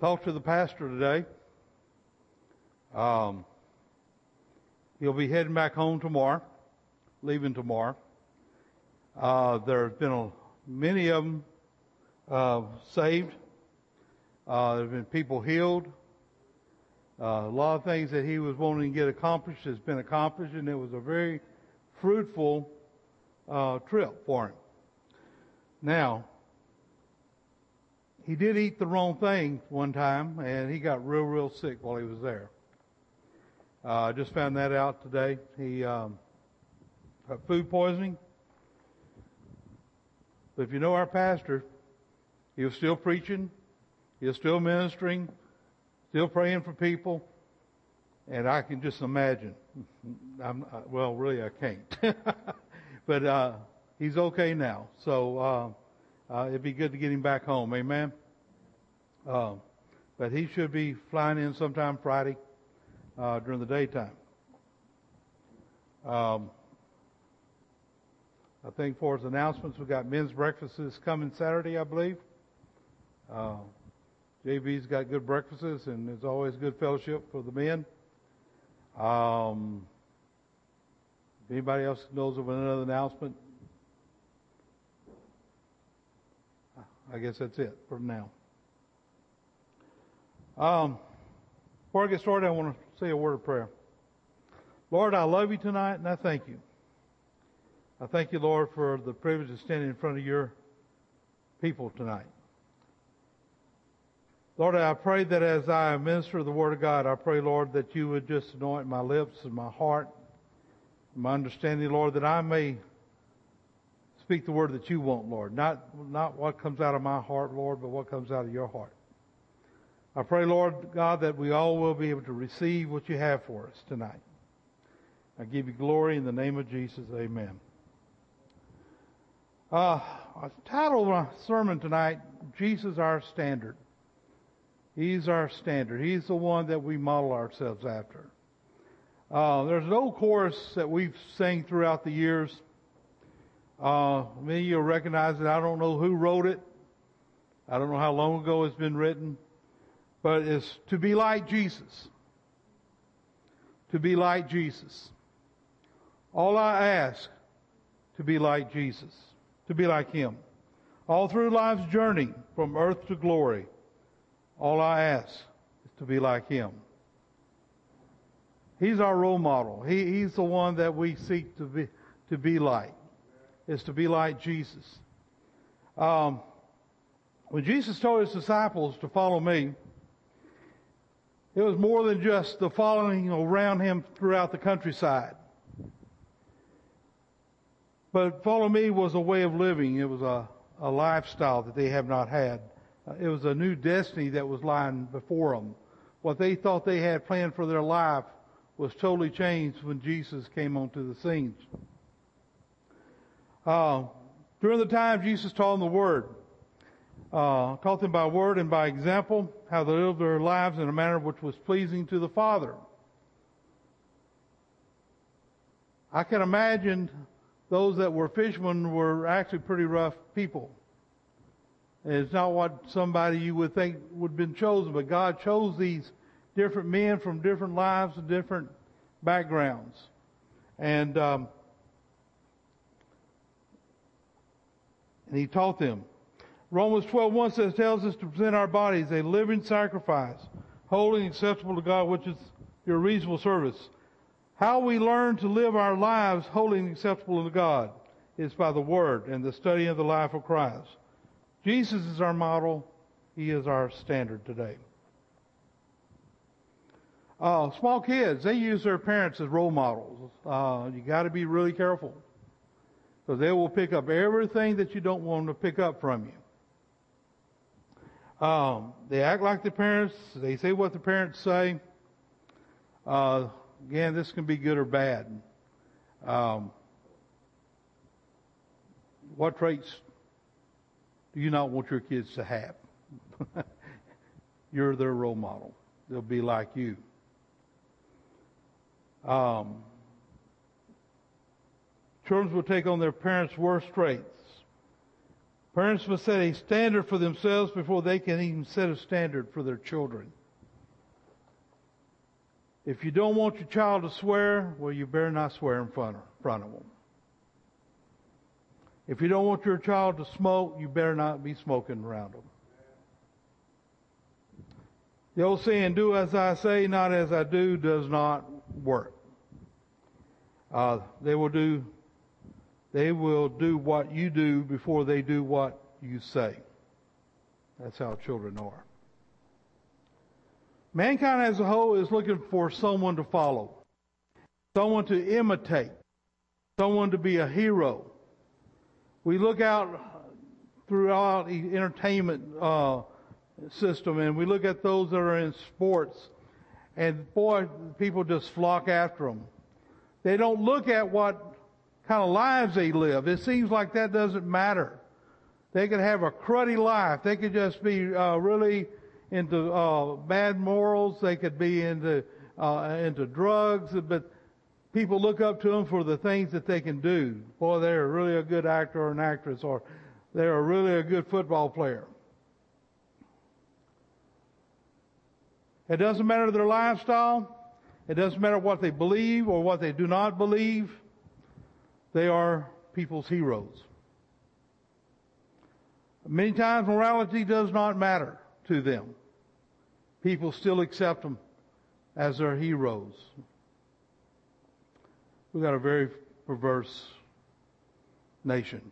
talked 0.00 0.24
to 0.24 0.32
the 0.32 0.40
pastor 0.40 0.88
today. 0.88 1.26
Um, 2.94 3.44
he'll 5.00 5.12
be 5.12 5.26
heading 5.26 5.54
back 5.54 5.74
home 5.74 5.98
tomorrow, 5.98 6.40
leaving 7.22 7.52
tomorrow. 7.52 7.96
Uh, 9.20 9.58
there 9.58 9.84
have 9.84 9.98
been 9.98 10.12
a, 10.12 10.30
many 10.68 11.08
of 11.08 11.24
them 11.24 11.44
uh, 12.30 12.62
saved. 12.92 13.34
Uh, 14.46 14.76
there 14.76 14.84
have 14.84 14.92
been 14.92 15.04
people 15.04 15.40
healed. 15.40 15.86
Uh, 17.20 17.24
a 17.24 17.50
lot 17.50 17.74
of 17.74 17.82
things 17.82 18.12
that 18.12 18.24
he 18.24 18.38
was 18.38 18.54
wanting 18.54 18.92
to 18.92 18.96
get 18.96 19.08
accomplished 19.08 19.64
has 19.64 19.80
been 19.80 19.98
accomplished, 19.98 20.54
and 20.54 20.68
it 20.68 20.76
was 20.76 20.92
a 20.92 21.00
very 21.00 21.40
fruitful 22.00 22.70
uh, 23.48 23.80
trip 23.80 24.24
for 24.24 24.46
him. 24.46 24.54
Now, 25.82 26.24
he 28.28 28.36
did 28.36 28.58
eat 28.58 28.78
the 28.78 28.86
wrong 28.86 29.16
thing 29.16 29.62
one 29.70 29.90
time, 29.94 30.38
and 30.40 30.70
he 30.70 30.78
got 30.78 31.04
real, 31.08 31.22
real 31.22 31.48
sick 31.48 31.78
while 31.80 31.96
he 31.96 32.04
was 32.04 32.20
there. 32.20 32.50
Uh, 33.82 34.02
I 34.02 34.12
just 34.12 34.34
found 34.34 34.54
that 34.58 34.70
out 34.70 35.02
today. 35.02 35.38
He 35.56 35.82
um, 35.82 36.18
had 37.26 37.38
food 37.48 37.70
poisoning. 37.70 38.18
But 40.54 40.64
if 40.64 40.74
you 40.74 40.78
know 40.78 40.92
our 40.92 41.06
pastor, 41.06 41.64
he 42.54 42.66
was 42.66 42.74
still 42.74 42.96
preaching, 42.96 43.50
he 44.20 44.26
was 44.26 44.36
still 44.36 44.60
ministering, 44.60 45.26
still 46.10 46.28
praying 46.28 46.60
for 46.60 46.74
people, 46.74 47.24
and 48.30 48.46
I 48.46 48.60
can 48.60 48.82
just 48.82 49.00
imagine. 49.00 49.54
I'm, 50.44 50.66
well, 50.90 51.14
really, 51.14 51.42
I 51.42 51.48
can't. 51.48 52.16
but 53.06 53.24
uh, 53.24 53.52
he's 53.98 54.18
okay 54.18 54.52
now, 54.52 54.88
so 55.02 55.38
uh, 55.38 55.68
uh, 56.30 56.46
it'd 56.48 56.62
be 56.62 56.72
good 56.72 56.92
to 56.92 56.98
get 56.98 57.10
him 57.10 57.22
back 57.22 57.44
home. 57.44 57.72
Amen. 57.74 58.12
Uh, 59.28 59.54
but 60.18 60.32
he 60.32 60.48
should 60.54 60.72
be 60.72 60.94
flying 61.10 61.38
in 61.38 61.54
sometime 61.54 61.98
Friday 62.02 62.36
uh, 63.18 63.38
during 63.40 63.60
the 63.60 63.66
daytime. 63.66 64.10
Um, 66.04 66.50
I 68.66 68.70
think 68.76 68.98
for 68.98 69.16
his 69.16 69.24
announcements, 69.24 69.78
we've 69.78 69.88
got 69.88 70.06
men's 70.06 70.32
breakfasts 70.32 70.98
coming 71.04 71.32
Saturday, 71.36 71.78
I 71.78 71.84
believe. 71.84 72.16
Uh, 73.32 73.56
JV's 74.44 74.86
got 74.86 75.08
good 75.10 75.26
breakfasts, 75.26 75.86
and 75.86 76.08
there's 76.08 76.24
always 76.24 76.54
good 76.56 76.74
fellowship 76.78 77.24
for 77.30 77.42
the 77.42 77.52
men. 77.52 77.84
Um, 78.98 79.86
anybody 81.50 81.84
else 81.84 82.00
knows 82.12 82.38
of 82.38 82.48
another 82.48 82.82
announcement? 82.82 83.36
I 87.12 87.18
guess 87.18 87.38
that's 87.38 87.58
it 87.58 87.76
for 87.88 87.98
now. 87.98 88.30
Um, 90.58 90.98
before 91.86 92.04
I 92.04 92.06
get 92.08 92.20
started, 92.20 92.46
I 92.46 92.50
want 92.50 92.74
to 92.74 93.04
say 93.04 93.10
a 93.10 93.16
word 93.16 93.34
of 93.34 93.44
prayer. 93.44 93.68
Lord, 94.90 95.14
I 95.14 95.22
love 95.22 95.50
you 95.50 95.56
tonight, 95.56 95.94
and 95.94 96.08
I 96.08 96.16
thank 96.16 96.48
you. 96.48 96.58
I 98.00 98.06
thank 98.06 98.32
you, 98.32 98.38
Lord, 98.38 98.68
for 98.74 99.00
the 99.04 99.12
privilege 99.12 99.50
of 99.50 99.58
standing 99.60 99.88
in 99.88 99.94
front 99.94 100.18
of 100.18 100.24
your 100.24 100.52
people 101.60 101.90
tonight. 101.96 102.26
Lord, 104.56 104.74
I 104.74 104.92
pray 104.94 105.24
that 105.24 105.42
as 105.42 105.68
I 105.68 105.96
minister 105.96 106.42
the 106.42 106.50
Word 106.50 106.72
of 106.72 106.80
God, 106.80 107.06
I 107.06 107.14
pray, 107.14 107.40
Lord, 107.40 107.72
that 107.72 107.94
you 107.94 108.08
would 108.08 108.26
just 108.26 108.54
anoint 108.54 108.86
my 108.86 109.00
lips 109.00 109.38
and 109.44 109.52
my 109.52 109.70
heart, 109.70 110.08
my 111.14 111.32
understanding, 111.32 111.90
Lord, 111.90 112.14
that 112.14 112.24
I 112.24 112.40
may 112.42 112.76
speak 114.28 114.44
the 114.44 114.52
word 114.52 114.74
that 114.74 114.90
you 114.90 115.00
want, 115.00 115.26
Lord. 115.26 115.54
Not, 115.54 115.86
not 116.10 116.36
what 116.36 116.60
comes 116.60 116.82
out 116.82 116.94
of 116.94 117.00
my 117.00 117.18
heart, 117.18 117.54
Lord, 117.54 117.80
but 117.80 117.88
what 117.88 118.10
comes 118.10 118.30
out 118.30 118.44
of 118.44 118.52
your 118.52 118.66
heart. 118.66 118.92
I 120.14 120.22
pray, 120.22 120.44
Lord 120.44 120.74
God, 120.92 121.22
that 121.22 121.38
we 121.38 121.50
all 121.50 121.78
will 121.78 121.94
be 121.94 122.10
able 122.10 122.20
to 122.22 122.34
receive 122.34 122.90
what 122.90 123.08
you 123.08 123.16
have 123.16 123.42
for 123.44 123.68
us 123.68 123.82
tonight. 123.88 124.20
I 125.40 125.44
give 125.44 125.66
you 125.66 125.72
glory 125.72 126.18
in 126.18 126.26
the 126.26 126.32
name 126.32 126.58
of 126.58 126.68
Jesus. 126.68 127.04
Amen. 127.16 127.58
Uh, 129.72 129.98
I 130.36 130.50
titled 130.66 131.08
my 131.08 131.24
sermon 131.46 131.80
tonight, 131.80 132.18
Jesus 132.58 132.98
Our 132.98 133.22
Standard. 133.32 133.76
He's 134.94 135.26
our 135.26 135.48
standard. 135.48 136.02
He's 136.02 136.26
the 136.26 136.34
one 136.34 136.66
that 136.66 136.82
we 136.82 136.98
model 136.98 137.32
ourselves 137.32 137.86
after. 137.86 138.26
Uh, 139.30 139.64
there's 139.64 139.84
an 139.84 139.92
old 139.94 140.16
chorus 140.16 140.72
that 140.74 140.90
we've 140.90 141.16
sang 141.38 141.64
throughout 141.64 142.04
the 142.04 142.10
years. 142.10 142.54
Uh, 143.80 144.24
many 144.42 144.60
of 144.60 144.66
you 144.66 144.78
recognize 144.78 145.40
it. 145.40 145.46
I 145.46 145.60
don't 145.60 145.78
know 145.78 145.98
who 145.98 146.14
wrote 146.14 146.46
it. 146.46 146.60
I 147.68 147.78
don't 147.78 147.90
know 147.90 147.98
how 147.98 148.12
long 148.12 148.42
ago 148.42 148.64
it's 148.64 148.76
been 148.76 148.96
written. 148.96 149.36
But 150.22 150.42
it's 150.42 150.78
to 150.90 150.98
be 150.98 151.14
like 151.14 151.48
Jesus. 151.48 152.08
To 153.92 153.98
be 153.98 154.16
like 154.16 154.48
Jesus. 154.48 155.10
All 156.32 156.56
I 156.56 156.86
ask, 156.88 157.28
to 158.16 158.24
be 158.24 158.38
like 158.38 158.72
Jesus. 158.72 159.14
To 159.68 159.74
be 159.74 159.86
like 159.86 160.12
Him. 160.12 160.36
All 161.06 161.28
through 161.28 161.50
life's 161.50 161.90
journey, 161.90 162.28
from 162.54 162.76
earth 162.76 163.06
to 163.06 163.16
glory, 163.16 163.66
all 164.58 164.80
I 164.80 165.02
ask 165.02 165.30
is 165.30 165.90
to 165.98 166.04
be 166.04 166.18
like 166.18 166.48
Him. 166.48 166.70
He's 168.78 169.00
our 169.00 169.16
role 169.16 169.38
model. 169.38 169.82
He, 169.82 170.04
he's 170.04 170.34
the 170.34 170.42
one 170.42 170.76
that 170.76 170.94
we 170.94 171.16
seek 171.16 171.56
to 171.58 171.64
be, 171.64 171.88
to 172.30 172.38
be 172.38 172.58
like, 172.58 172.92
is 173.68 173.82
to 173.84 173.92
be 173.92 174.08
like 174.08 174.40
Jesus. 174.40 174.98
Um, 175.96 176.40
when 177.48 177.64
Jesus 177.64 178.00
told 178.00 178.22
his 178.22 178.32
disciples 178.32 178.96
to 178.98 179.08
follow 179.08 179.38
me, 179.38 179.74
it 181.54 181.62
was 181.62 181.78
more 181.78 182.02
than 182.04 182.22
just 182.22 182.58
the 182.58 182.70
following 182.70 183.30
around 183.30 183.80
him 183.80 184.04
throughout 184.16 184.52
the 184.52 184.58
countryside. 184.58 185.34
But 188.12 188.42
follow 188.42 188.68
me 188.68 188.90
was 188.90 189.14
a 189.14 189.20
way 189.20 189.42
of 189.42 189.54
living. 189.54 189.96
It 189.96 190.08
was 190.08 190.22
a, 190.22 190.48
a 190.80 190.90
lifestyle 190.90 191.62
that 191.62 191.74
they 191.74 191.88
have 191.88 192.08
not 192.08 192.28
had. 192.28 192.60
Uh, 193.06 193.14
it 193.20 193.28
was 193.28 193.44
a 193.44 193.54
new 193.54 193.74
destiny 193.74 194.28
that 194.30 194.46
was 194.46 194.62
lying 194.62 195.04
before 195.12 195.54
them. 195.54 195.74
What 196.22 196.38
they 196.38 196.54
thought 196.54 196.84
they 196.84 197.00
had 197.00 197.26
planned 197.26 197.54
for 197.54 197.66
their 197.66 197.82
life 197.82 198.24
was 198.76 198.94
totally 198.94 199.30
changed 199.30 199.82
when 199.82 200.00
Jesus 200.00 200.48
came 200.54 200.76
onto 200.76 201.12
the 201.12 201.20
scene. 201.20 201.54
Uh, 203.68 204.06
during 204.62 204.78
the 204.78 204.86
time 204.86 205.22
Jesus 205.22 205.52
taught 205.52 205.72
them 205.72 205.80
the 205.80 205.86
Word, 205.86 206.30
uh, 207.34 207.76
taught 207.76 208.00
them 208.00 208.10
by 208.10 208.24
word 208.24 208.56
and 208.56 208.70
by 208.70 208.86
example 208.86 209.52
how 209.70 209.84
to 209.84 209.90
live 209.90 210.18
their 210.18 210.40
lives 210.40 210.78
in 210.78 210.88
a 210.88 210.92
manner 210.92 211.18
which 211.18 211.42
was 211.42 211.54
pleasing 211.66 212.06
to 212.06 212.18
the 212.18 212.30
Father. 212.30 212.74
I 216.10 216.24
can 216.24 216.40
imagine 216.40 217.10
those 217.68 217.98
that 217.98 218.10
were 218.10 218.30
fishermen 218.30 218.90
were 218.90 219.26
actually 219.26 219.58
pretty 219.58 219.84
rough 219.84 220.14
people. 220.34 220.70
It's 222.06 222.32
not 222.32 222.52
what 222.52 222.84
somebody 222.88 223.36
you 223.38 223.54
would 223.56 223.74
think 223.74 223.96
would 224.12 224.30
have 224.30 224.36
been 224.38 224.54
chosen, 224.54 224.94
but 224.94 225.10
God 225.10 225.42
chose 225.42 225.76
these 225.76 226.10
different 226.56 226.88
men 226.88 227.20
from 227.20 227.40
different 227.40 227.74
lives 227.74 228.16
and 228.16 228.26
different 228.26 228.70
backgrounds. 229.22 229.98
And, 230.78 231.18
um, 231.18 231.48
and 235.28 235.38
He 235.38 235.46
taught 235.46 235.78
them. 235.78 236.04
Romans 236.70 237.06
12:1 237.06 237.52
says 237.52 237.74
tells 237.74 238.04
us 238.04 238.14
to 238.16 238.26
present 238.26 238.54
our 238.54 238.66
bodies 238.66 239.10
a 239.10 239.22
living 239.22 239.62
sacrifice, 239.62 240.40
holy 240.86 241.22
and 241.22 241.30
acceptable 241.30 241.74
to 241.74 241.82
God, 241.82 242.08
which 242.08 242.26
is 242.26 242.36
your 242.86 242.98
reasonable 242.98 243.38
service. 243.38 243.88
How 244.56 244.80
we 244.80 244.98
learn 244.98 245.36
to 245.36 245.48
live 245.48 245.76
our 245.76 245.96
lives 245.96 246.46
holy 246.46 246.80
and 246.80 246.90
acceptable 246.90 247.44
to 247.44 247.50
God 247.50 247.90
is 248.36 248.52
by 248.54 248.72
the 248.72 248.80
Word 248.80 249.26
and 249.28 249.42
the 249.42 249.52
study 249.52 249.86
of 249.86 249.96
the 249.96 250.04
life 250.04 250.34
of 250.34 250.44
Christ. 250.44 250.96
Jesus 251.64 252.04
is 252.06 252.20
our 252.20 252.34
model. 252.34 252.86
He 253.34 253.50
is 253.50 253.66
our 253.66 253.90
standard 253.90 254.44
today. 254.44 254.76
Uh, 257.40 257.70
small 257.78 258.00
kids, 258.00 258.42
they 258.42 258.54
use 258.54 258.82
their 258.82 258.98
parents 258.98 259.40
as 259.40 259.46
role 259.46 259.70
models. 259.70 260.30
Uh, 260.44 260.90
you 260.92 261.00
got 261.00 261.22
to 261.22 261.30
be 261.30 261.44
really 261.44 261.72
careful 261.72 262.12
because 263.28 263.40
they 263.40 263.52
will 263.52 263.68
pick 263.68 263.92
up 263.92 264.08
everything 264.08 264.76
that 264.76 264.94
you 264.94 265.02
don't 265.02 265.22
want 265.22 265.44
them 265.44 265.54
to 265.54 265.60
pick 265.60 265.78
up 265.78 266.00
from 266.00 266.30
you. 268.40 268.46
Um, 268.46 268.94
they 269.10 269.20
act 269.20 269.42
like 269.42 269.62
the 269.62 269.70
parents. 269.70 270.14
They 270.34 270.56
say 270.56 270.72
what 270.72 270.94
the 270.94 270.98
parents 270.98 271.38
say. 271.40 271.78
Uh, 273.06 273.48
again, 273.86 274.14
this 274.14 274.32
can 274.32 274.46
be 274.46 274.56
good 274.56 274.78
or 274.78 274.86
bad. 274.86 275.42
Um, 276.24 276.70
what 279.36 279.58
traits 279.58 279.94
do 281.34 281.40
you 281.40 281.50
not 281.50 281.68
want 281.68 281.90
your 281.90 282.00
kids 282.00 282.34
to 282.36 282.44
have? 282.44 282.76
You're 284.72 284.96
their 284.96 285.12
role 285.12 285.34
model. 285.34 285.74
They'll 286.08 286.22
be 286.22 286.40
like 286.40 286.70
you. 286.74 286.96
Um, 289.22 289.82
children 292.28 292.54
will 292.54 292.62
take 292.62 292.86
on 292.86 293.00
their 293.00 293.12
parents' 293.12 293.56
worst 293.56 293.86
traits. 293.94 294.22
Parents 295.74 296.06
must 296.06 296.24
set 296.24 296.40
a 296.40 296.54
standard 296.54 297.08
for 297.08 297.18
themselves 297.18 297.72
before 297.72 298.02
they 298.02 298.18
can 298.18 298.40
even 298.40 298.64
set 298.64 298.88
a 298.88 298.96
standard 298.96 299.48
for 299.52 299.62
their 299.62 299.76
children. 299.76 300.32
If 302.84 303.04
you 303.04 303.10
don't 303.10 303.36
want 303.36 303.56
your 303.56 303.68
child 303.68 304.02
to 304.02 304.10
swear, 304.10 304.74
well, 304.78 304.92
you 304.92 305.06
better 305.06 305.30
not 305.30 305.52
swear 305.52 305.80
in 305.80 305.88
front 305.88 306.16
of, 306.16 306.22
front 306.42 306.64
of 306.64 306.72
them. 306.72 306.84
If 309.06 309.22
you 309.22 309.28
don't 309.28 309.46
want 309.46 309.64
your 309.64 309.78
child 309.78 310.18
to 310.18 310.26
smoke, 310.36 310.76
you 310.78 310.88
better 310.88 311.14
not 311.14 311.42
be 311.42 311.54
smoking 311.54 312.04
around 312.04 312.34
them. 312.34 312.42
The 315.36 315.44
old 315.44 315.62
saying, 315.62 315.94
do 315.94 316.16
as 316.16 316.34
I 316.34 316.54
say, 316.56 316.86
not 316.86 317.12
as 317.12 317.32
I 317.32 317.44
do, 317.44 317.76
does 317.76 318.08
not 318.08 318.44
work. 318.82 319.14
Uh, 320.72 320.98
they 321.22 321.34
will 321.34 321.48
do, 321.48 321.84
they 322.92 323.12
will 323.12 323.48
do 323.48 323.76
what 323.76 324.12
you 324.12 324.30
do 324.30 324.62
before 324.62 325.04
they 325.04 325.22
do 325.22 325.42
what 325.42 325.80
you 326.02 326.20
say. 326.20 326.56
That's 327.78 327.98
how 327.98 328.18
children 328.24 328.58
are. 328.58 328.84
Mankind 330.94 331.42
as 331.42 331.60
a 331.60 331.64
whole 331.64 331.94
is 331.94 332.10
looking 332.10 332.42
for 332.50 332.70
someone 332.70 333.16
to 333.16 333.24
follow, 333.24 333.70
someone 334.76 335.04
to 335.06 335.36
imitate, 335.36 335.90
someone 336.78 337.10
to 337.10 337.18
be 337.18 337.36
a 337.36 337.46
hero. 337.46 338.10
We 339.22 339.38
look 339.38 339.60
out 339.60 340.24
throughout 340.88 341.48
the 341.48 341.76
entertainment 341.76 342.42
uh, 342.60 343.02
system 343.70 344.18
and 344.18 344.36
we 344.36 344.46
look 344.46 344.64
at 344.64 344.82
those 344.82 345.10
that 345.10 345.18
are 345.18 345.38
in 345.38 345.52
sports, 345.52 346.16
and 346.96 347.32
boy, 347.34 347.66
people 347.98 348.24
just 348.24 348.50
flock 348.50 348.88
after 348.88 349.26
them. 349.26 349.44
They 350.22 350.36
don't 350.36 350.62
look 350.62 350.88
at 350.88 351.10
what 351.10 351.54
kind 352.08 352.22
of 352.22 352.30
lives 352.30 352.74
they 352.74 352.90
live. 352.90 353.28
It 353.28 353.40
seems 353.40 353.70
like 353.70 353.92
that 353.92 354.12
doesn't 354.12 354.46
matter. 354.46 354.98
They 355.74 355.86
could 355.86 356.00
have 356.00 356.22
a 356.22 356.30
cruddy 356.30 356.78
life. 356.78 357.20
They 357.22 357.36
could 357.36 357.52
just 357.52 357.82
be 357.82 358.14
uh, 358.14 358.36
really 358.36 358.86
into 359.30 359.70
uh, 359.70 360.16
bad 360.16 360.58
morals. 360.58 361.20
They 361.20 361.36
could 361.36 361.58
be 361.58 361.82
into 361.82 362.24
uh, 362.58 362.96
into 363.00 363.26
drugs, 363.26 363.92
but 364.08 364.32
people 364.94 365.20
look 365.20 365.42
up 365.42 365.60
to 365.62 365.70
them 365.70 365.86
for 365.86 366.02
the 366.02 366.16
things 366.16 366.50
that 366.52 366.66
they 366.66 366.80
can 366.80 367.00
do. 367.00 367.36
Boy, 367.60 367.78
they're 367.78 368.08
really 368.08 368.36
a 368.36 368.42
good 368.42 368.64
actor 368.64 369.00
or 369.00 369.12
an 369.12 369.20
actress, 369.20 369.60
or 369.62 369.82
they're 370.34 370.62
really 370.62 370.94
a 370.94 371.02
good 371.02 371.26
football 371.30 371.68
player. 371.68 372.04
It 375.90 375.98
doesn't 375.98 376.26
matter 376.26 376.50
their 376.50 376.66
lifestyle. 376.66 377.54
It 378.08 378.14
doesn't 378.14 378.40
matter 378.40 378.58
what 378.58 378.80
they 378.80 378.90
believe 378.90 379.48
or 379.48 379.62
what 379.62 379.80
they 379.80 379.92
do 379.92 380.06
not 380.06 380.38
believe. 380.38 380.90
They 382.18 382.26
are 382.26 382.68
people's 382.94 383.28
heroes. 383.28 383.84
Many 386.26 386.50
times 386.50 386.88
morality 386.88 387.44
does 387.44 387.70
not 387.72 387.96
matter 387.96 388.36
to 388.66 388.82
them 388.82 389.14
people 390.24 390.50
still 390.50 390.80
accept 390.80 391.22
them 391.22 391.38
as 392.16 392.38
their 392.38 392.56
heroes. 392.56 393.14
We've 395.52 395.62
got 395.62 395.74
a 395.74 395.78
very 395.78 396.08
perverse 396.44 397.06
nation 398.42 398.82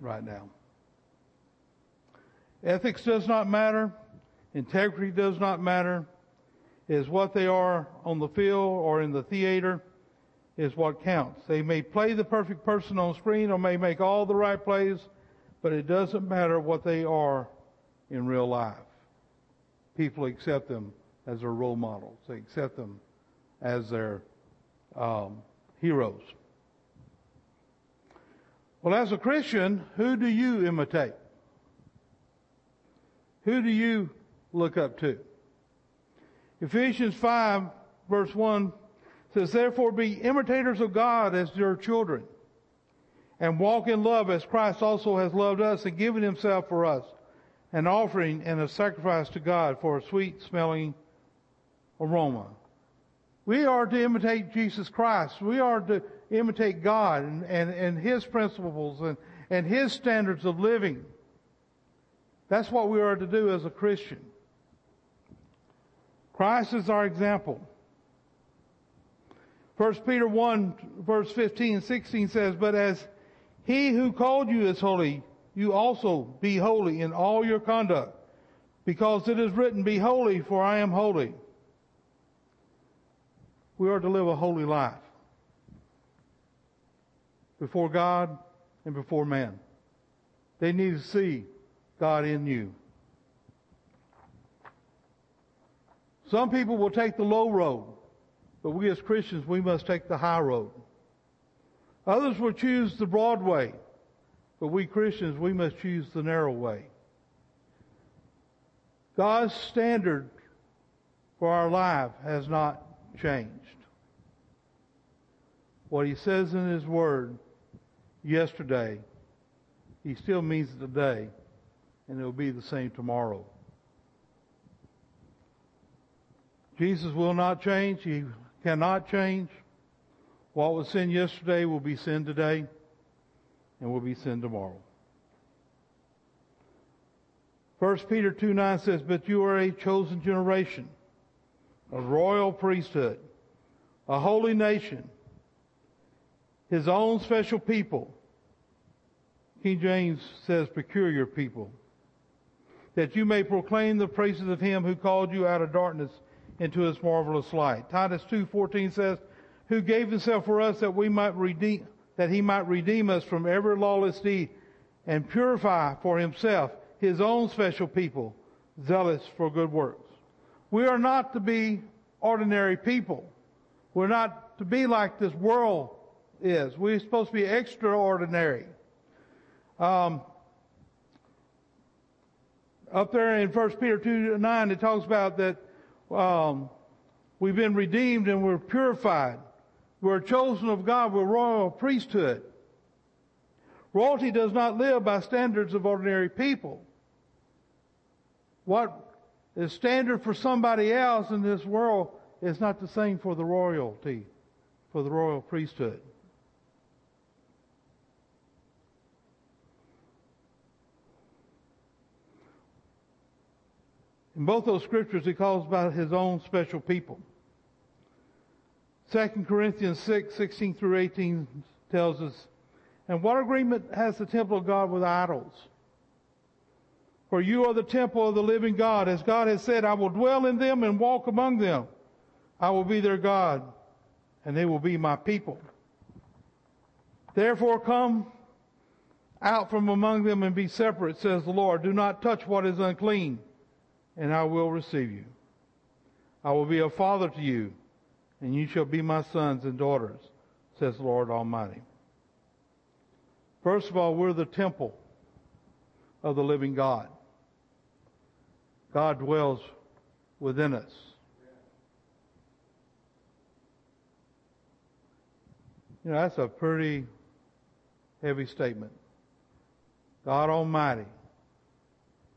right 0.00 0.24
now. 0.24 0.48
Ethics 2.64 3.04
does 3.04 3.28
not 3.28 3.48
matter. 3.48 3.92
Integrity 4.54 5.12
does 5.12 5.38
not 5.38 5.62
matter. 5.62 6.04
Is 6.88 7.08
what 7.08 7.32
they 7.32 7.46
are 7.46 7.86
on 8.04 8.18
the 8.18 8.28
field 8.28 8.80
or 8.82 9.02
in 9.02 9.12
the 9.12 9.22
theater 9.22 9.84
is 10.56 10.76
what 10.76 11.02
counts. 11.02 11.42
They 11.46 11.62
may 11.62 11.82
play 11.82 12.14
the 12.14 12.24
perfect 12.24 12.64
person 12.64 12.98
on 12.98 13.14
screen 13.14 13.50
or 13.50 13.58
may 13.58 13.76
make 13.76 14.00
all 14.00 14.26
the 14.26 14.34
right 14.34 14.62
plays, 14.62 14.98
but 15.62 15.72
it 15.72 15.86
doesn't 15.86 16.28
matter 16.28 16.58
what 16.60 16.84
they 16.84 17.04
are 17.04 17.48
in 18.10 18.26
real 18.26 18.48
life 18.48 18.76
people 19.96 20.26
accept 20.26 20.68
them 20.68 20.92
as 21.26 21.40
their 21.40 21.52
role 21.52 21.76
models. 21.76 22.18
They 22.28 22.36
accept 22.36 22.76
them 22.76 23.00
as 23.62 23.88
their 23.90 24.22
um, 24.94 25.38
heroes. 25.80 26.20
Well, 28.82 28.94
as 28.94 29.12
a 29.12 29.18
Christian, 29.18 29.84
who 29.96 30.16
do 30.16 30.28
you 30.28 30.66
imitate? 30.66 31.14
Who 33.44 33.62
do 33.62 33.70
you 33.70 34.10
look 34.52 34.76
up 34.76 34.98
to? 35.00 35.18
Ephesians 36.60 37.14
5 37.14 37.64
verse 38.08 38.34
1 38.34 38.72
says, 39.36 39.52
Therefore 39.52 39.92
be 39.92 40.14
imitators 40.14 40.80
of 40.80 40.94
God 40.94 41.34
as 41.34 41.54
your 41.54 41.76
children, 41.76 42.22
and 43.38 43.60
walk 43.60 43.86
in 43.86 44.02
love 44.02 44.30
as 44.30 44.46
Christ 44.46 44.82
also 44.82 45.18
has 45.18 45.34
loved 45.34 45.60
us 45.60 45.84
and 45.84 45.98
given 45.98 46.22
himself 46.22 46.68
for 46.70 46.86
us, 46.86 47.04
an 47.72 47.86
offering 47.86 48.42
and 48.46 48.60
a 48.60 48.68
sacrifice 48.68 49.28
to 49.30 49.40
God 49.40 49.76
for 49.82 49.98
a 49.98 50.02
sweet 50.02 50.40
smelling 50.40 50.94
aroma. 52.00 52.46
We 53.44 53.66
are 53.66 53.84
to 53.84 54.02
imitate 54.02 54.54
Jesus 54.54 54.88
Christ. 54.88 55.42
We 55.42 55.60
are 55.60 55.80
to 55.82 56.02
imitate 56.30 56.82
God 56.82 57.22
and, 57.24 57.44
and, 57.44 57.70
and 57.70 57.98
His 57.98 58.24
principles 58.24 59.02
and, 59.02 59.18
and 59.50 59.66
His 59.66 59.92
standards 59.92 60.46
of 60.46 60.58
living. 60.58 61.04
That's 62.48 62.70
what 62.70 62.88
we 62.88 63.02
are 63.02 63.16
to 63.16 63.26
do 63.26 63.50
as 63.50 63.66
a 63.66 63.70
Christian. 63.70 64.24
Christ 66.32 66.72
is 66.72 66.88
our 66.88 67.04
example. 67.04 67.60
1 69.76 69.94
Peter 70.06 70.26
1 70.26 70.74
verse 71.00 71.30
15 71.32 71.74
and 71.76 71.84
16 71.84 72.28
says, 72.28 72.54
But 72.58 72.74
as 72.74 73.02
He 73.64 73.90
who 73.90 74.12
called 74.12 74.48
you 74.48 74.68
is 74.68 74.80
holy, 74.80 75.22
you 75.54 75.72
also 75.72 76.34
be 76.40 76.56
holy 76.56 77.00
in 77.00 77.12
all 77.12 77.44
your 77.44 77.60
conduct, 77.60 78.16
because 78.84 79.28
it 79.28 79.38
is 79.38 79.50
written, 79.52 79.82
Be 79.82 79.98
holy, 79.98 80.40
for 80.40 80.62
I 80.62 80.78
am 80.78 80.90
holy. 80.90 81.34
We 83.78 83.90
are 83.90 84.00
to 84.00 84.08
live 84.08 84.26
a 84.26 84.36
holy 84.36 84.64
life 84.64 84.94
before 87.58 87.88
God 87.88 88.38
and 88.84 88.94
before 88.94 89.26
man. 89.26 89.58
They 90.60 90.72
need 90.72 90.92
to 90.92 91.02
see 91.02 91.44
God 92.00 92.24
in 92.24 92.46
you. 92.46 92.74
Some 96.30 96.50
people 96.50 96.76
will 96.76 96.90
take 96.90 97.16
the 97.16 97.22
low 97.22 97.50
road, 97.50 97.84
but 98.66 98.72
we 98.72 98.90
as 98.90 99.00
Christians, 99.00 99.46
we 99.46 99.60
must 99.60 99.86
take 99.86 100.08
the 100.08 100.18
high 100.18 100.40
road. 100.40 100.72
Others 102.04 102.40
will 102.40 102.50
choose 102.50 102.96
the 102.96 103.06
broad 103.06 103.40
way. 103.40 103.72
But 104.58 104.66
we 104.66 104.86
Christians, 104.86 105.38
we 105.38 105.52
must 105.52 105.78
choose 105.78 106.04
the 106.12 106.24
narrow 106.24 106.50
way. 106.50 106.86
God's 109.16 109.54
standard 109.54 110.28
for 111.38 111.48
our 111.48 111.70
life 111.70 112.10
has 112.24 112.48
not 112.48 112.82
changed. 113.22 113.52
What 115.88 116.08
He 116.08 116.16
says 116.16 116.52
in 116.52 116.68
His 116.68 116.84
Word 116.84 117.38
yesterday, 118.24 118.98
He 120.02 120.16
still 120.16 120.42
means 120.42 120.70
it 120.70 120.80
today, 120.80 121.28
and 122.08 122.20
it 122.20 122.24
will 122.24 122.32
be 122.32 122.50
the 122.50 122.62
same 122.62 122.90
tomorrow. 122.90 123.46
Jesus 126.80 127.12
will 127.12 127.32
not 127.32 127.62
change. 127.62 128.02
He 128.02 128.24
cannot 128.66 129.08
change. 129.08 129.48
What 130.52 130.74
was 130.74 130.88
sin 130.88 131.08
yesterday 131.08 131.66
will 131.66 131.78
be 131.78 131.94
sin 131.94 132.24
today 132.24 132.64
and 133.80 133.92
will 133.92 134.00
be 134.00 134.16
sin 134.16 134.40
tomorrow. 134.40 134.80
1 137.78 137.98
Peter 138.08 138.32
2 138.32 138.54
9 138.54 138.78
says, 138.80 139.02
But 139.02 139.28
you 139.28 139.44
are 139.44 139.56
a 139.56 139.70
chosen 139.70 140.20
generation, 140.20 140.88
a 141.92 142.00
royal 142.00 142.52
priesthood, 142.52 143.20
a 144.08 144.18
holy 144.18 144.54
nation, 144.54 145.08
his 146.68 146.88
own 146.88 147.20
special 147.20 147.60
people. 147.60 148.12
King 149.62 149.78
James 149.80 150.20
says, 150.44 150.66
peculiar 150.74 151.24
people, 151.24 151.70
that 152.96 153.14
you 153.14 153.24
may 153.24 153.44
proclaim 153.44 153.96
the 153.96 154.08
praises 154.08 154.48
of 154.48 154.58
him 154.58 154.82
who 154.82 154.96
called 154.96 155.32
you 155.32 155.46
out 155.46 155.62
of 155.62 155.72
darkness 155.72 156.10
into 156.58 156.80
his 156.80 157.02
marvelous 157.02 157.52
light. 157.52 157.90
Titus 157.90 158.22
2:14 158.30 158.92
says, 158.92 159.18
who 159.68 159.80
gave 159.80 160.10
himself 160.10 160.44
for 160.44 160.60
us 160.60 160.80
that 160.80 160.94
we 160.94 161.08
might 161.08 161.34
redeem 161.36 161.86
that 162.16 162.30
he 162.30 162.40
might 162.40 162.66
redeem 162.66 163.10
us 163.10 163.24
from 163.24 163.46
every 163.46 163.76
lawless 163.76 164.18
deed 164.20 164.48
and 165.06 165.28
purify 165.28 165.94
for 166.02 166.18
himself 166.18 166.70
his 166.98 167.20
own 167.20 167.50
special 167.50 167.86
people, 167.86 168.34
zealous 168.86 169.22
for 169.36 169.50
good 169.50 169.70
works. 169.70 170.14
We 170.70 170.86
are 170.86 170.98
not 170.98 171.34
to 171.34 171.40
be 171.40 171.82
ordinary 172.20 172.76
people. 172.78 173.30
We're 173.92 174.06
not 174.06 174.56
to 174.58 174.64
be 174.64 174.86
like 174.86 175.18
this 175.18 175.34
world 175.34 175.90
is. 176.40 176.76
We're 176.78 176.98
supposed 176.98 177.28
to 177.28 177.34
be 177.34 177.44
extraordinary. 177.44 178.64
Um, 179.78 180.22
up 182.92 183.12
there 183.12 183.36
in 183.40 183.50
1 183.50 183.70
Peter 183.72 183.98
2 183.98 184.38
9, 184.38 184.70
it 184.70 184.80
talks 184.80 185.04
about 185.04 185.36
that 185.36 185.56
um, 186.10 186.70
we've 187.38 187.56
been 187.56 187.74
redeemed 187.74 188.28
and 188.28 188.42
we're 188.42 188.58
purified. 188.58 189.38
We're 190.00 190.20
chosen 190.20 190.68
of 190.68 190.84
God. 190.84 191.12
We're 191.12 191.24
royal 191.24 191.70
priesthood. 191.70 192.42
Royalty 193.92 194.30
does 194.30 194.52
not 194.52 194.76
live 194.76 195.04
by 195.04 195.20
standards 195.20 195.74
of 195.74 195.86
ordinary 195.86 196.28
people. 196.28 196.84
What 198.66 199.16
is 199.56 199.72
standard 199.72 200.22
for 200.22 200.34
somebody 200.34 200.92
else 200.92 201.30
in 201.30 201.42
this 201.42 201.64
world 201.64 202.10
is 202.42 202.60
not 202.60 202.80
the 202.80 202.88
same 202.88 203.18
for 203.18 203.34
the 203.34 203.44
royalty, 203.44 204.26
for 204.92 205.02
the 205.02 205.10
royal 205.10 205.40
priesthood. 205.40 206.00
In 214.36 214.44
both 214.44 214.66
those 214.66 214.82
scriptures, 214.82 215.24
he 215.24 215.32
calls 215.32 215.66
about 215.66 215.94
his 215.94 216.12
own 216.12 216.40
special 216.44 216.80
people. 216.80 217.18
2 219.10 219.28
Corinthians 219.48 219.98
6, 220.00 220.34
16 220.34 220.74
through 220.74 220.98
18 220.98 221.46
tells 221.90 222.20
us, 222.20 222.46
And 223.08 223.22
what 223.22 223.40
agreement 223.40 223.84
has 223.94 224.18
the 224.18 224.26
temple 224.26 224.58
of 224.58 224.66
God 224.66 224.90
with 224.90 225.02
idols? 225.02 225.54
For 227.30 227.40
you 227.40 227.64
are 227.64 227.74
the 227.74 227.82
temple 227.82 228.28
of 228.28 228.34
the 228.34 228.42
living 228.42 228.76
God. 228.76 229.08
As 229.08 229.22
God 229.22 229.48
has 229.48 229.62
said, 229.62 229.84
I 229.84 229.94
will 229.94 230.10
dwell 230.10 230.46
in 230.46 230.58
them 230.58 230.84
and 230.84 230.98
walk 230.98 231.28
among 231.28 231.58
them. 231.58 231.86
I 232.60 232.70
will 232.70 232.84
be 232.84 233.00
their 233.00 233.16
God, 233.16 233.62
and 234.44 234.56
they 234.56 234.64
will 234.64 234.78
be 234.78 234.96
my 234.96 235.16
people. 235.16 235.58
Therefore 237.34 237.80
come 237.80 238.26
out 239.42 239.70
from 239.70 239.88
among 239.88 240.24
them 240.24 240.42
and 240.42 240.54
be 240.54 240.68
separate, 240.68 241.18
says 241.18 241.44
the 241.44 241.50
Lord. 241.50 241.82
Do 241.82 241.92
not 241.92 242.22
touch 242.22 242.46
what 242.46 242.64
is 242.64 242.78
unclean, 242.78 243.38
and 244.16 244.32
I 244.32 244.44
will 244.44 244.70
receive 244.70 245.10
you. 245.10 245.24
I 246.44 246.52
will 246.52 246.66
be 246.66 246.78
a 246.78 246.90
father 246.90 247.28
to 247.28 247.40
you, 247.40 247.72
and 248.40 248.54
you 248.54 248.66
shall 248.66 248.84
be 248.84 249.02
my 249.02 249.22
sons 249.32 249.64
and 249.64 249.76
daughters, 249.78 250.20
says 250.78 250.96
the 250.96 251.02
Lord 251.02 251.30
Almighty. 251.30 251.82
First 253.62 253.90
of 253.90 253.96
all, 253.96 254.14
we're 254.14 254.32
the 254.32 254.44
temple 254.44 254.96
of 256.22 256.36
the 256.36 256.44
living 256.44 256.74
God. 256.74 257.08
God 258.94 259.18
dwells 259.18 259.60
within 260.38 260.72
us. 260.72 260.92
You 266.04 266.12
know, 266.12 266.20
that's 266.20 266.38
a 266.38 266.46
pretty 266.46 267.04
heavy 268.22 268.46
statement. 268.46 268.92
God 270.24 270.48
Almighty, 270.48 271.06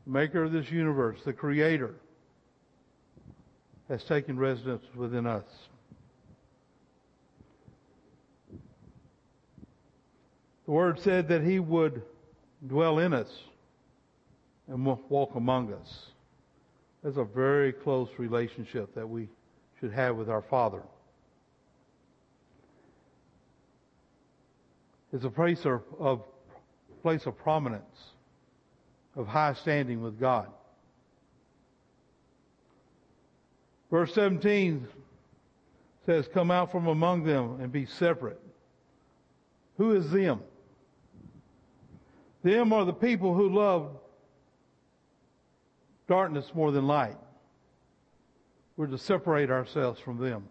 maker 0.06 0.44
of 0.44 0.52
this 0.52 0.70
universe, 0.70 1.18
the 1.24 1.32
creator, 1.32 1.94
has 3.88 4.02
taken 4.04 4.38
residence 4.38 4.84
within 4.94 5.26
us. 5.26 5.44
The 10.66 10.70
word 10.70 11.00
said 11.00 11.28
that 11.28 11.42
he 11.42 11.58
would 11.58 12.02
dwell 12.66 13.00
in 13.00 13.12
us 13.12 13.30
and 14.68 14.84
walk 14.84 15.34
among 15.34 15.72
us. 15.72 16.06
That's 17.02 17.16
a 17.16 17.24
very 17.24 17.72
close 17.72 18.08
relationship 18.18 18.94
that 18.94 19.08
we 19.08 19.28
should 19.80 19.92
have 19.92 20.16
with 20.16 20.28
our 20.28 20.42
Father. 20.42 20.82
It's 25.12 25.24
a 25.24 25.30
place 25.30 25.64
of, 25.64 25.82
of 25.98 26.22
place 27.02 27.26
of 27.26 27.36
prominence, 27.36 27.98
of 29.16 29.26
high 29.26 29.54
standing 29.54 30.02
with 30.02 30.18
God. 30.18 30.48
Verse 33.90 34.14
17 34.14 34.86
says, 36.06 36.28
Come 36.32 36.50
out 36.50 36.70
from 36.70 36.86
among 36.86 37.24
them 37.24 37.60
and 37.60 37.72
be 37.72 37.86
separate. 37.86 38.40
Who 39.76 39.92
is 39.92 40.10
them? 40.10 40.40
Them 42.42 42.72
are 42.72 42.84
the 42.84 42.92
people 42.92 43.34
who 43.34 43.48
love 43.48 43.96
darkness 46.08 46.50
more 46.54 46.72
than 46.72 46.86
light. 46.86 47.16
We're 48.76 48.86
to 48.86 48.98
separate 48.98 49.50
ourselves 49.50 50.00
from 50.00 50.18
them. 50.18 50.48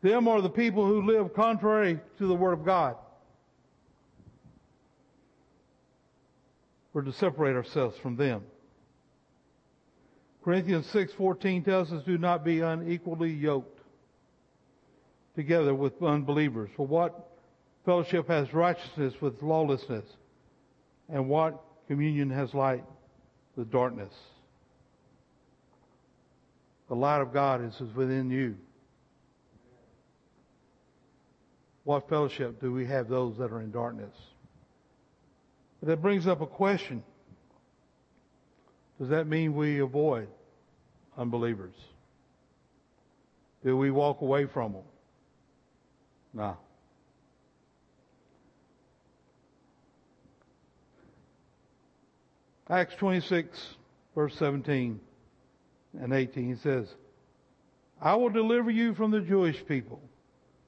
Them 0.00 0.28
are 0.28 0.40
the 0.40 0.50
people 0.50 0.86
who 0.86 1.02
live 1.02 1.34
contrary 1.34 1.98
to 2.18 2.26
the 2.26 2.34
Word 2.34 2.52
of 2.52 2.64
God. 2.64 2.96
We're 6.94 7.02
to 7.02 7.12
separate 7.12 7.56
ourselves 7.56 7.98
from 7.98 8.16
them. 8.16 8.44
Corinthians 10.44 10.86
6:14 10.86 11.64
tells 11.64 11.92
us 11.92 12.04
do 12.04 12.16
not 12.16 12.44
be 12.44 12.60
unequally 12.60 13.32
yoked 13.32 13.80
together 15.34 15.74
with 15.74 16.00
unbelievers. 16.00 16.70
For 16.76 16.86
what 16.86 17.32
fellowship 17.84 18.28
has 18.28 18.54
righteousness 18.54 19.20
with 19.20 19.42
lawlessness? 19.42 20.04
And 21.08 21.28
what 21.28 21.60
communion 21.88 22.30
has 22.30 22.54
light 22.54 22.84
with 23.56 23.70
darkness. 23.70 24.14
The 26.88 26.94
light 26.94 27.20
of 27.20 27.32
God 27.32 27.62
is 27.62 27.78
within 27.94 28.30
you. 28.30 28.56
What 31.82 32.08
fellowship 32.08 32.60
do 32.60 32.72
we 32.72 32.86
have 32.86 33.08
those 33.08 33.36
that 33.38 33.50
are 33.50 33.60
in 33.60 33.70
darkness? 33.70 34.14
But 35.84 35.90
that 35.90 36.00
brings 36.00 36.26
up 36.26 36.40
a 36.40 36.46
question. 36.46 37.02
Does 38.98 39.10
that 39.10 39.26
mean 39.26 39.54
we 39.54 39.80
avoid 39.80 40.28
unbelievers? 41.18 41.74
Do 43.62 43.76
we 43.76 43.90
walk 43.90 44.22
away 44.22 44.46
from 44.46 44.72
them? 44.72 44.82
No. 46.32 46.56
Acts 52.70 52.94
26, 52.94 53.62
verse 54.14 54.34
17 54.38 54.98
and 56.00 56.12
18 56.14 56.60
says, 56.62 56.88
I 58.00 58.14
will 58.14 58.30
deliver 58.30 58.70
you 58.70 58.94
from 58.94 59.10
the 59.10 59.20
Jewish 59.20 59.62
people, 59.66 60.00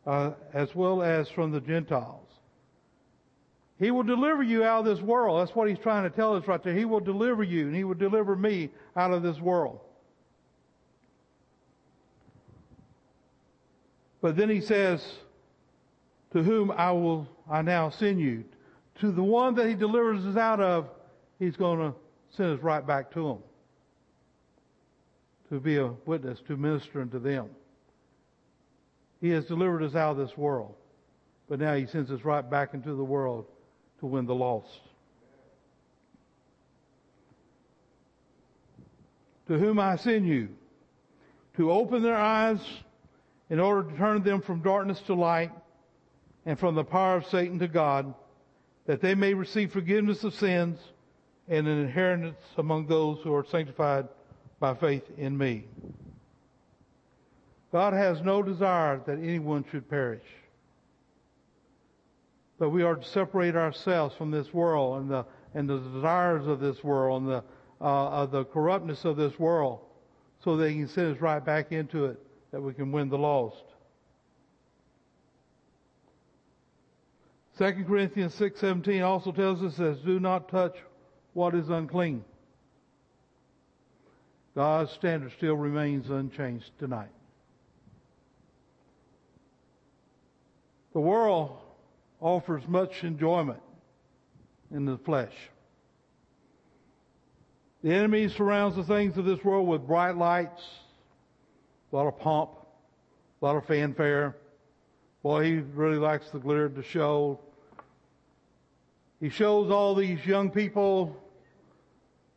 uh, 0.07 0.33
as 0.53 0.75
well 0.75 1.03
as 1.03 1.31
from 1.31 1.53
the 1.53 1.61
Gentiles. 1.63 2.29
He 3.78 3.90
will 3.90 4.02
deliver 4.02 4.42
you 4.42 4.64
out 4.64 4.80
of 4.80 4.85
this 4.87 5.02
world. 5.02 5.40
That's 5.40 5.54
what 5.54 5.68
he's 5.68 5.78
trying 5.78 6.04
to 6.04 6.11
tell 6.11 6.35
us 6.35 6.47
right 6.47 6.62
there. 6.62 6.75
He 6.75 6.87
will 6.87 7.00
deliver 7.00 7.42
you, 7.42 7.66
and 7.66 7.76
he 7.76 7.85
will 7.85 7.95
deliver 7.95 8.35
me 8.35 8.71
out 8.97 9.12
of 9.12 9.23
this 9.23 9.38
world. 9.38 9.80
But 14.23 14.37
then 14.37 14.49
he 14.49 14.62
says, 14.62 15.06
To 16.33 16.42
whom 16.42 16.71
I 16.71 16.90
will 16.92 17.28
I 17.50 17.62
now 17.62 17.90
send 17.90 18.18
you? 18.18 18.45
To 19.00 19.12
the 19.12 19.23
one 19.23 19.54
that 19.56 19.68
he 19.68 19.75
delivers 19.75 20.25
us 20.25 20.37
out 20.37 20.61
of, 20.61 20.88
He's 21.38 21.56
going 21.56 21.78
to 21.80 21.95
send 22.30 22.56
us 22.56 22.64
right 22.64 22.87
back 22.87 23.11
to 23.12 23.28
him 23.28 23.38
to 25.50 25.61
be 25.61 25.76
a 25.76 25.92
witness, 26.06 26.40
to 26.49 26.56
minister 26.56 27.02
unto 27.02 27.18
them. 27.18 27.50
He 29.21 29.28
has 29.30 29.45
delivered 29.45 29.83
us 29.83 29.95
out 29.95 30.12
of 30.12 30.16
this 30.16 30.37
world, 30.37 30.75
but 31.49 31.61
now 31.61 31.75
He 31.75 31.87
sends 31.87 32.11
us 32.11 32.25
right 32.25 32.49
back 32.49 32.75
into 32.75 32.95
the 32.95 33.04
world 33.04 33.47
to 34.00 34.07
win 34.07 34.26
the 34.26 34.35
lost. 34.35 34.81
To 39.49 39.59
whom 39.59 39.79
I 39.79 39.97
send 39.97 40.26
you, 40.26 40.49
to 41.57 41.71
open 41.71 42.03
their 42.03 42.17
eyes 42.17 42.61
in 43.49 43.61
order 43.61 43.91
to 43.91 43.97
turn 43.97 44.23
them 44.23 44.43
from 44.43 44.61
darkness 44.61 45.00
to 45.07 45.15
light 45.15 45.53
and 46.45 46.59
from 46.59 46.75
the 46.75 46.85
power 46.85 47.17
of 47.17 47.26
Satan 47.26 47.59
to 47.61 47.69
God, 47.69 48.12
that 48.87 49.00
they 49.00 49.15
may 49.15 49.35
receive 49.35 49.73
forgiveness 49.73 50.25
of 50.25 50.35
sins 50.35 50.79
and 51.49 51.67
an 51.67 51.79
inheritance 51.81 52.41
among 52.59 52.87
those 52.87 53.19
who 53.23 53.35
are 53.35 53.45
sanctified 53.45 54.09
by 54.59 54.75
faith 54.75 55.05
in 55.17 55.37
me. 55.37 55.65
God 57.73 57.93
has 57.93 58.21
no 58.21 58.43
desire 58.43 59.00
that 59.07 59.19
anyone 59.19 59.65
should 59.71 59.88
perish. 59.88 60.23
But 62.59 62.71
we 62.71 62.83
are 62.83 62.97
to 62.97 63.05
separate 63.05 63.55
ourselves 63.55 64.15
from 64.17 64.31
this 64.31 64.53
world 64.53 65.01
and 65.01 65.11
the, 65.11 65.27
and 65.55 65.69
the 65.69 65.79
desires 65.79 66.47
of 66.47 66.61
this 66.61 66.83
world 66.83 67.23
and 67.23 67.31
the, 67.31 67.45
uh, 67.81 68.09
of 68.09 68.31
the 68.31 68.45
corruptness 68.45 69.05
of 69.05 69.17
this 69.17 69.39
world 69.39 69.81
so 70.43 70.57
that 70.57 70.71
He 70.71 70.77
can 70.77 70.89
send 70.89 71.15
us 71.15 71.21
right 71.21 71.45
back 71.45 71.73
into 71.73 72.07
it 72.07 72.19
that 72.53 72.61
we 72.61 72.73
can 72.73 72.93
win 72.93 73.09
the 73.09 73.19
lost. 73.19 73.65
2 77.59 77.85
Corinthians 77.87 78.35
6.17 78.39 79.05
also 79.05 79.33
tells 79.33 79.63
us 79.63 79.77
that 79.77 80.05
do 80.05 80.21
not 80.21 80.49
touch 80.49 80.77
what 81.33 81.55
is 81.55 81.69
unclean. 81.69 82.25
God's 84.55 84.91
standard 84.93 85.33
still 85.37 85.57
remains 85.57 86.09
unchanged 86.09 86.71
tonight. 86.79 87.11
The 90.93 91.01
world 91.01 91.59
offers 92.21 92.63
much 92.67 93.05
enjoyment 93.05 93.61
in 94.71 94.85
the 94.85 94.99
flesh. 94.99 95.35
The 97.83 97.93
enemy 97.93 98.29
surrounds 98.29 98.75
the 98.77 98.85
things 98.85 99.17
of 99.17 99.25
this 99.25 99.45
world 99.45 99.69
with 99.69 99.87
bright 99.87 100.17
lights, 100.17 100.63
a 101.93 101.97
lot 101.97 102.07
of 102.07 102.19
pomp, 102.19 102.51
a 103.41 103.45
lot 103.45 103.57
of 103.57 103.67
fanfare. 103.67 104.37
Boy, 105.23 105.45
he 105.45 105.57
really 105.59 105.99
likes 105.99 106.31
the 106.31 106.39
glitter, 106.39 106.69
the 106.69 106.83
show, 106.83 107.39
He 109.21 109.29
shows 109.29 109.71
all 109.71 109.95
these 109.95 110.25
young 110.27 110.51
people 110.51 111.17